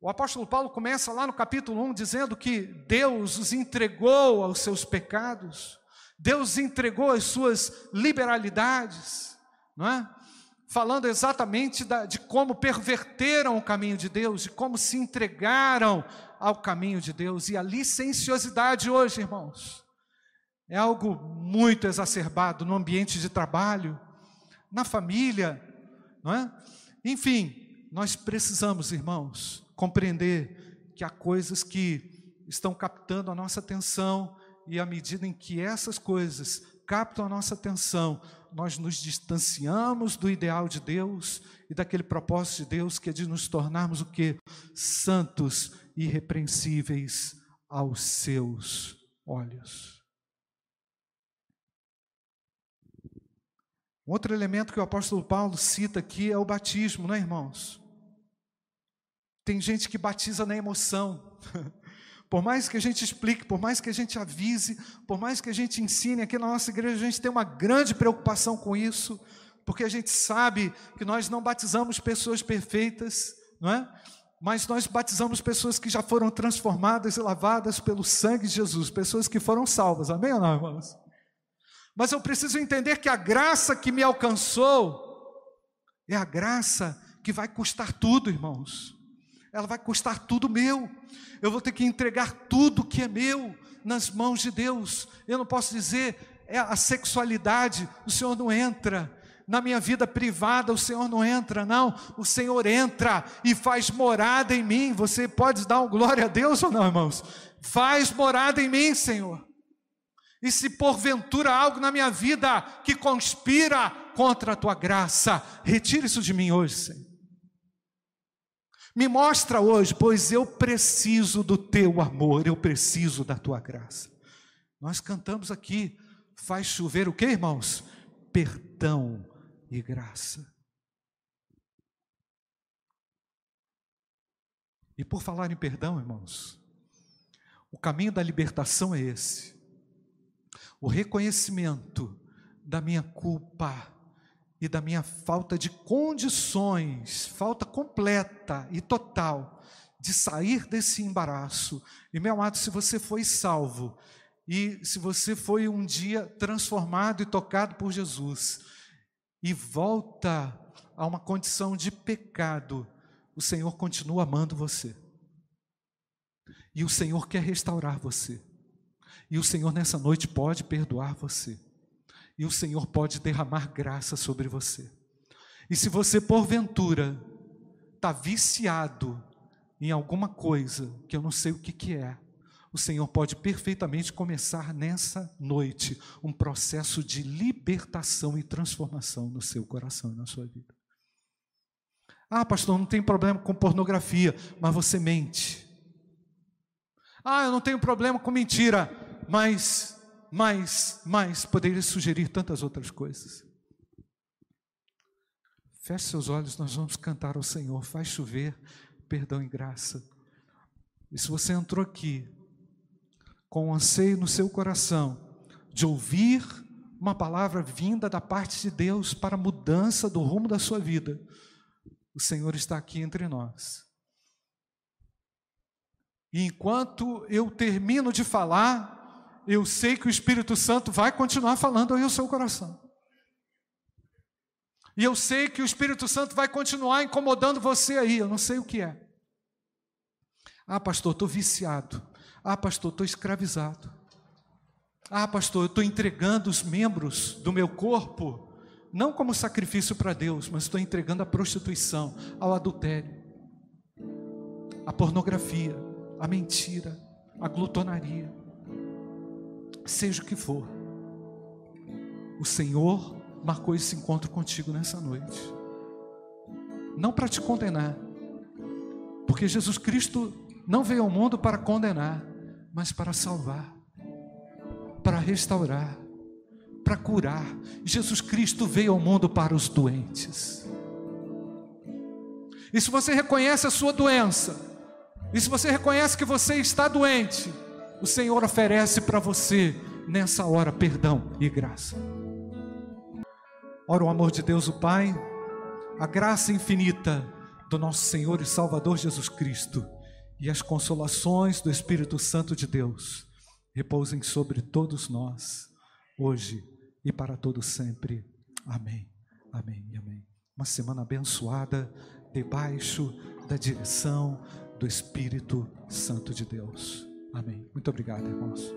O 0.00 0.08
apóstolo 0.08 0.46
Paulo 0.46 0.70
começa 0.70 1.12
lá 1.12 1.26
no 1.26 1.32
capítulo 1.32 1.82
1 1.84 1.94
dizendo 1.94 2.36
que 2.36 2.62
Deus 2.62 3.36
os 3.38 3.52
entregou 3.52 4.42
aos 4.42 4.60
seus 4.60 4.84
pecados, 4.84 5.78
Deus 6.18 6.56
entregou 6.56 7.10
as 7.10 7.24
suas 7.24 7.88
liberalidades, 7.92 9.36
não 9.76 9.88
é? 9.88 10.08
Falando 10.70 11.06
exatamente 11.06 11.82
da, 11.82 12.04
de 12.04 12.18
como 12.18 12.54
perverteram 12.54 13.56
o 13.56 13.62
caminho 13.62 13.96
de 13.96 14.08
Deus, 14.08 14.42
de 14.42 14.50
como 14.50 14.76
se 14.76 14.98
entregaram 14.98 16.04
ao 16.38 16.56
caminho 16.56 17.00
de 17.00 17.12
Deus. 17.12 17.48
E 17.48 17.56
a 17.56 17.62
licenciosidade 17.62 18.90
hoje, 18.90 19.22
irmãos, 19.22 19.82
é 20.68 20.76
algo 20.76 21.16
muito 21.16 21.86
exacerbado 21.86 22.66
no 22.66 22.74
ambiente 22.74 23.18
de 23.18 23.30
trabalho, 23.30 23.98
na 24.70 24.84
família, 24.84 25.58
não 26.22 26.34
é? 26.34 26.52
Enfim, 27.02 27.88
nós 27.90 28.14
precisamos, 28.14 28.92
irmãos, 28.92 29.64
compreender 29.74 30.92
que 30.94 31.02
há 31.02 31.08
coisas 31.08 31.62
que 31.62 32.36
estão 32.46 32.74
captando 32.74 33.30
a 33.30 33.34
nossa 33.34 33.60
atenção, 33.60 34.36
e 34.66 34.78
à 34.78 34.84
medida 34.84 35.26
em 35.26 35.32
que 35.32 35.60
essas 35.60 35.98
coisas 35.98 36.62
captam 36.86 37.24
a 37.24 37.28
nossa 37.28 37.54
atenção, 37.54 38.20
nós 38.52 38.78
nos 38.78 38.96
distanciamos 38.96 40.16
do 40.16 40.30
ideal 40.30 40.68
de 40.68 40.80
Deus 40.80 41.42
e 41.70 41.74
daquele 41.74 42.02
propósito 42.02 42.64
de 42.64 42.70
Deus 42.70 42.98
que 42.98 43.10
é 43.10 43.12
de 43.12 43.26
nos 43.26 43.48
tornarmos 43.48 44.00
o 44.00 44.06
que? 44.06 44.38
Santos 44.74 45.72
e 45.96 46.04
irrepreensíveis 46.04 47.36
aos 47.68 48.00
seus 48.00 48.96
olhos. 49.26 49.98
Outro 54.06 54.32
elemento 54.32 54.72
que 54.72 54.80
o 54.80 54.82
apóstolo 54.82 55.22
Paulo 55.22 55.58
cita 55.58 55.98
aqui 55.98 56.32
é 56.32 56.38
o 56.38 56.44
batismo, 56.44 57.06
não 57.06 57.14
é, 57.14 57.18
irmãos? 57.18 57.78
Tem 59.44 59.60
gente 59.60 59.88
que 59.88 59.98
batiza 59.98 60.46
na 60.46 60.56
emoção. 60.56 61.38
Por 62.30 62.42
mais 62.42 62.68
que 62.68 62.76
a 62.76 62.80
gente 62.80 63.02
explique, 63.02 63.44
por 63.44 63.58
mais 63.58 63.80
que 63.80 63.88
a 63.88 63.94
gente 63.94 64.18
avise, 64.18 64.78
por 65.06 65.18
mais 65.18 65.40
que 65.40 65.48
a 65.48 65.52
gente 65.52 65.82
ensine, 65.82 66.22
aqui 66.22 66.38
na 66.38 66.46
nossa 66.46 66.70
igreja 66.70 66.96
a 66.96 67.10
gente 67.10 67.20
tem 67.20 67.30
uma 67.30 67.44
grande 67.44 67.94
preocupação 67.94 68.56
com 68.56 68.76
isso, 68.76 69.18
porque 69.64 69.82
a 69.82 69.88
gente 69.88 70.10
sabe 70.10 70.72
que 70.98 71.06
nós 71.06 71.30
não 71.30 71.42
batizamos 71.42 71.98
pessoas 71.98 72.42
perfeitas, 72.42 73.34
não 73.58 73.72
é? 73.72 73.88
Mas 74.40 74.68
nós 74.68 74.86
batizamos 74.86 75.40
pessoas 75.40 75.78
que 75.78 75.88
já 75.88 76.02
foram 76.02 76.30
transformadas 76.30 77.16
e 77.16 77.20
lavadas 77.20 77.80
pelo 77.80 78.04
sangue 78.04 78.46
de 78.46 78.54
Jesus, 78.54 78.90
pessoas 78.90 79.26
que 79.26 79.40
foram 79.40 79.66
salvas, 79.66 80.10
amém 80.10 80.32
ou 80.32 80.40
não, 80.40 80.54
irmãos? 80.54 80.96
Mas 81.96 82.12
eu 82.12 82.20
preciso 82.20 82.58
entender 82.58 82.98
que 82.98 83.08
a 83.08 83.16
graça 83.16 83.74
que 83.74 83.90
me 83.90 84.02
alcançou 84.02 85.02
é 86.08 86.14
a 86.14 86.24
graça 86.24 87.02
que 87.24 87.32
vai 87.32 87.48
custar 87.48 87.92
tudo, 87.94 88.30
irmãos 88.30 88.97
ela 89.52 89.66
vai 89.66 89.78
custar 89.78 90.20
tudo 90.20 90.48
meu. 90.48 90.88
Eu 91.40 91.50
vou 91.50 91.60
ter 91.60 91.72
que 91.72 91.84
entregar 91.84 92.32
tudo 92.48 92.84
que 92.84 93.02
é 93.02 93.08
meu 93.08 93.54
nas 93.84 94.10
mãos 94.10 94.40
de 94.40 94.50
Deus. 94.50 95.08
Eu 95.26 95.38
não 95.38 95.46
posso 95.46 95.74
dizer, 95.74 96.44
é 96.46 96.58
a 96.58 96.76
sexualidade, 96.76 97.88
o 98.06 98.10
Senhor 98.10 98.36
não 98.36 98.50
entra. 98.50 99.14
Na 99.46 99.62
minha 99.62 99.80
vida 99.80 100.06
privada, 100.06 100.72
o 100.72 100.78
Senhor 100.78 101.08
não 101.08 101.24
entra, 101.24 101.64
não. 101.64 101.94
O 102.18 102.24
Senhor 102.24 102.66
entra 102.66 103.24
e 103.42 103.54
faz 103.54 103.90
morada 103.90 104.54
em 104.54 104.62
mim. 104.62 104.92
Você 104.92 105.26
pode 105.26 105.66
dar 105.66 105.80
um 105.80 105.88
glória 105.88 106.26
a 106.26 106.28
Deus 106.28 106.62
ou 106.62 106.70
não, 106.70 106.84
irmãos? 106.84 107.24
Faz 107.62 108.12
morada 108.12 108.60
em 108.60 108.68
mim, 108.68 108.94
Senhor. 108.94 109.42
E 110.42 110.52
se 110.52 110.70
porventura 110.70 111.52
algo 111.52 111.80
na 111.80 111.90
minha 111.90 112.10
vida 112.10 112.60
que 112.84 112.94
conspira 112.94 113.90
contra 114.14 114.52
a 114.52 114.56
tua 114.56 114.74
graça, 114.74 115.42
retire 115.64 116.06
isso 116.06 116.20
de 116.20 116.34
mim 116.34 116.52
hoje, 116.52 116.74
Senhor. 116.74 117.07
Me 118.98 119.06
mostra 119.06 119.60
hoje, 119.60 119.94
pois 119.94 120.32
eu 120.32 120.44
preciso 120.44 121.44
do 121.44 121.56
teu 121.56 122.00
amor, 122.00 122.48
eu 122.48 122.56
preciso 122.56 123.24
da 123.24 123.38
tua 123.38 123.60
graça. 123.60 124.10
Nós 124.80 125.00
cantamos 125.00 125.52
aqui, 125.52 125.96
faz 126.34 126.66
chover 126.66 127.08
o 127.08 127.12
que, 127.12 127.24
irmãos? 127.24 127.84
Perdão 128.32 129.24
e 129.70 129.80
graça. 129.80 130.52
E 134.96 135.04
por 135.04 135.22
falar 135.22 135.52
em 135.52 135.56
perdão, 135.56 136.00
irmãos, 136.00 136.60
o 137.70 137.78
caminho 137.78 138.10
da 138.10 138.20
libertação 138.20 138.92
é 138.92 139.00
esse. 139.00 139.54
O 140.80 140.88
reconhecimento 140.88 142.20
da 142.64 142.80
minha 142.80 143.04
culpa 143.04 143.96
e 144.60 144.68
da 144.68 144.80
minha 144.80 145.02
falta 145.02 145.56
de 145.56 145.70
condições, 145.70 147.26
falta 147.26 147.64
completa 147.64 148.66
e 148.70 148.80
total 148.80 149.62
de 150.00 150.12
sair 150.12 150.66
desse 150.66 151.02
embaraço. 151.02 151.82
E 152.12 152.20
meu 152.20 152.34
amado, 152.34 152.56
se 152.56 152.70
você 152.70 152.98
foi 152.98 153.24
salvo 153.24 153.96
e 154.46 154.80
se 154.84 154.98
você 154.98 155.36
foi 155.36 155.68
um 155.68 155.84
dia 155.84 156.26
transformado 156.38 157.22
e 157.22 157.26
tocado 157.26 157.74
por 157.76 157.92
Jesus 157.92 158.60
e 159.42 159.52
volta 159.52 160.58
a 160.96 161.06
uma 161.06 161.20
condição 161.20 161.76
de 161.76 161.90
pecado, 161.90 162.86
o 163.36 163.42
Senhor 163.42 163.76
continua 163.76 164.24
amando 164.24 164.56
você. 164.56 164.96
E 166.74 166.82
o 166.82 166.88
Senhor 166.88 167.28
quer 167.28 167.42
restaurar 167.42 167.98
você. 167.98 168.42
E 169.30 169.38
o 169.38 169.44
Senhor 169.44 169.72
nessa 169.72 169.98
noite 169.98 170.26
pode 170.26 170.64
perdoar 170.64 171.14
você. 171.14 171.58
E 172.38 172.46
o 172.46 172.50
Senhor 172.50 172.86
pode 172.86 173.20
derramar 173.20 173.72
graça 173.72 174.16
sobre 174.16 174.48
você. 174.48 174.90
E 175.68 175.76
se 175.76 175.88
você, 175.88 176.20
porventura, 176.20 177.20
está 177.94 178.12
viciado 178.12 179.22
em 179.80 179.90
alguma 179.90 180.28
coisa 180.28 180.90
que 181.08 181.16
eu 181.16 181.22
não 181.22 181.30
sei 181.30 181.52
o 181.52 181.58
que, 181.58 181.72
que 181.72 181.94
é, 181.94 182.16
o 182.72 182.78
Senhor 182.78 183.06
pode 183.08 183.34
perfeitamente 183.34 184.12
começar 184.12 184.74
nessa 184.74 185.34
noite 185.38 186.00
um 186.22 186.32
processo 186.32 187.02
de 187.02 187.22
libertação 187.22 188.36
e 188.38 188.42
transformação 188.42 189.28
no 189.28 189.40
seu 189.40 189.64
coração 189.64 190.12
e 190.12 190.14
na 190.14 190.26
sua 190.26 190.46
vida. 190.46 190.74
Ah, 192.30 192.44
pastor, 192.44 192.78
não 192.78 192.84
tem 192.84 193.02
problema 193.02 193.38
com 193.38 193.54
pornografia, 193.54 194.36
mas 194.60 194.74
você 194.74 194.98
mente. 194.98 195.66
Ah, 197.24 197.44
eu 197.44 197.52
não 197.52 197.60
tenho 197.60 197.78
problema 197.78 198.18
com 198.18 198.30
mentira, 198.30 198.90
mas, 199.28 199.97
mas, 200.30 201.00
mas, 201.04 201.44
poderia 201.46 201.82
sugerir 201.82 202.28
tantas 202.28 202.62
outras 202.62 202.90
coisas. 202.90 203.44
Feche 205.80 206.04
seus 206.06 206.28
olhos, 206.28 206.58
nós 206.58 206.74
vamos 206.74 206.96
cantar 206.96 207.36
ao 207.36 207.42
Senhor, 207.42 207.82
faz 207.84 208.08
chover 208.08 208.54
perdão 209.08 209.42
e 209.42 209.48
graça. 209.48 210.06
E 211.10 211.18
se 211.18 211.28
você 211.28 211.54
entrou 211.54 211.82
aqui 211.82 212.28
com 213.48 213.68
um 213.68 213.74
anseio 213.74 214.18
no 214.18 214.28
seu 214.28 214.50
coração 214.50 215.18
de 215.72 215.86
ouvir 215.86 216.44
uma 217.00 217.14
palavra 217.14 217.62
vinda 217.62 218.10
da 218.10 218.20
parte 218.20 218.60
de 218.60 218.70
Deus 218.70 219.14
para 219.14 219.34
a 219.34 219.38
mudança 219.38 220.10
do 220.10 220.20
rumo 220.20 220.48
da 220.48 220.58
sua 220.58 220.78
vida, 220.78 221.18
o 222.14 222.20
Senhor 222.20 222.54
está 222.54 222.76
aqui 222.76 223.00
entre 223.00 223.26
nós. 223.28 223.86
E 226.32 226.42
enquanto 226.42 227.24
eu 227.30 227.50
termino 227.50 228.12
de 228.12 228.22
falar, 228.22 228.97
eu 229.54 229.64
sei 229.64 229.96
que 229.96 230.06
o 230.06 230.10
Espírito 230.10 230.54
Santo 230.54 230.92
vai 230.92 231.10
continuar 231.10 231.56
falando 231.56 231.94
aí 231.94 232.02
ao 232.02 232.10
seu 232.10 232.28
coração. 232.28 232.78
E 234.94 235.02
eu 235.02 235.16
sei 235.16 235.48
que 235.48 235.62
o 235.62 235.64
Espírito 235.64 236.06
Santo 236.06 236.34
vai 236.34 236.48
continuar 236.48 237.02
incomodando 237.02 237.58
você 237.58 237.96
aí, 237.96 238.18
eu 238.18 238.28
não 238.28 238.36
sei 238.36 238.58
o 238.58 238.64
que 238.64 238.82
é. 238.82 239.00
Ah, 240.66 240.78
pastor, 240.78 241.12
estou 241.12 241.26
viciado. 241.26 242.02
Ah, 242.44 242.56
pastor, 242.56 242.90
estou 242.90 243.06
escravizado. 243.06 243.90
Ah, 245.10 245.26
pastor, 245.26 245.62
eu 245.62 245.66
estou 245.66 245.82
entregando 245.82 246.50
os 246.50 246.62
membros 246.62 247.32
do 247.34 247.50
meu 247.50 247.68
corpo 247.68 248.52
não 248.92 249.12
como 249.12 249.32
sacrifício 249.32 249.96
para 249.96 250.12
Deus, 250.12 250.48
mas 250.48 250.64
estou 250.64 250.78
entregando 250.78 251.22
a 251.22 251.26
prostituição, 251.26 252.14
ao 252.38 252.52
adultério, 252.52 253.22
a 254.84 254.92
pornografia, 254.92 255.74
a 256.18 256.26
mentira, 256.26 256.98
a 257.40 257.48
glutonaria, 257.48 258.30
seja 259.90 260.22
o 260.22 260.24
que 260.24 260.36
for. 260.36 260.66
O 262.40 262.44
Senhor 262.44 263.16
marcou 263.44 263.74
esse 263.74 263.96
encontro 263.96 264.30
contigo 264.30 264.72
nessa 264.72 265.00
noite, 265.00 265.40
não 266.96 267.12
para 267.12 267.28
te 267.28 267.40
condenar, 267.40 267.96
porque 269.26 269.48
Jesus 269.48 269.78
Cristo 269.78 270.32
não 270.66 270.84
veio 270.84 271.02
ao 271.02 271.10
mundo 271.10 271.38
para 271.38 271.58
condenar, 271.58 272.24
mas 272.72 272.92
para 272.92 273.12
salvar, 273.12 273.74
para 275.02 275.18
restaurar 275.18 275.98
para 276.88 276.96
curar. 276.96 277.44
Jesus 277.84 278.22
Cristo 278.22 278.66
veio 278.66 278.92
ao 278.92 278.98
mundo 278.98 279.28
para 279.28 279.54
os 279.54 279.68
doentes. 279.68 280.66
E 282.72 282.80
se 282.80 282.90
você 282.90 283.12
reconhece 283.12 283.66
a 283.66 283.70
sua 283.70 283.92
doença, 283.92 284.58
e 285.34 285.38
se 285.38 285.50
você 285.50 285.70
reconhece 285.70 286.16
que 286.16 286.24
você 286.24 286.54
está 286.54 286.88
doente, 286.88 287.52
o 288.00 288.06
Senhor 288.06 288.42
oferece 288.44 289.00
para 289.00 289.18
você 289.18 289.74
nessa 290.06 290.46
hora 290.46 290.72
perdão 290.72 291.32
e 291.40 291.48
graça. 291.48 291.96
Ora 293.86 294.04
o 294.04 294.08
amor 294.08 294.30
de 294.30 294.42
Deus, 294.42 294.68
o 294.68 294.74
Pai, 294.74 295.14
a 295.98 296.06
graça 296.06 296.52
infinita 296.52 297.26
do 297.70 297.78
nosso 297.78 298.04
Senhor 298.04 298.40
e 298.40 298.46
Salvador 298.46 298.96
Jesus 298.96 299.28
Cristo 299.28 299.84
e 300.40 300.48
as 300.48 300.62
consolações 300.62 301.60
do 301.60 301.70
Espírito 301.70 302.18
Santo 302.18 302.54
de 302.54 302.66
Deus 302.66 303.26
repousem 303.74 304.22
sobre 304.22 304.60
todos 304.60 305.08
nós, 305.08 305.68
hoje 306.18 306.62
e 307.04 307.12
para 307.12 307.36
todo 307.36 307.62
sempre. 307.62 308.24
Amém. 308.66 309.10
Amém 309.52 309.88
e 309.90 309.96
amém. 309.96 310.26
Uma 310.56 310.64
semana 310.64 311.02
abençoada 311.02 311.92
debaixo 312.32 313.12
da 313.48 313.56
direção 313.56 314.40
do 314.78 314.86
Espírito 314.86 315.68
Santo 315.88 316.34
de 316.34 316.44
Deus. 316.44 317.07
Amém. 317.32 317.66
Muito 317.74 317.88
obrigado, 317.88 318.26
irmãos. 318.26 318.74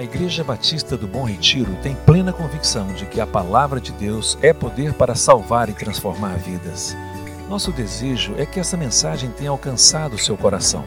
A 0.00 0.02
Igreja 0.02 0.42
Batista 0.42 0.96
do 0.96 1.06
Bom 1.06 1.24
Retiro 1.24 1.76
tem 1.82 1.94
plena 1.94 2.32
convicção 2.32 2.86
de 2.94 3.04
que 3.04 3.20
a 3.20 3.26
palavra 3.26 3.78
de 3.78 3.92
Deus 3.92 4.38
é 4.40 4.50
poder 4.50 4.94
para 4.94 5.14
salvar 5.14 5.68
e 5.68 5.74
transformar 5.74 6.38
vidas. 6.38 6.96
Nosso 7.50 7.70
desejo 7.70 8.34
é 8.38 8.46
que 8.46 8.58
essa 8.58 8.78
mensagem 8.78 9.30
tenha 9.30 9.50
alcançado 9.50 10.16
seu 10.16 10.38
coração. 10.38 10.86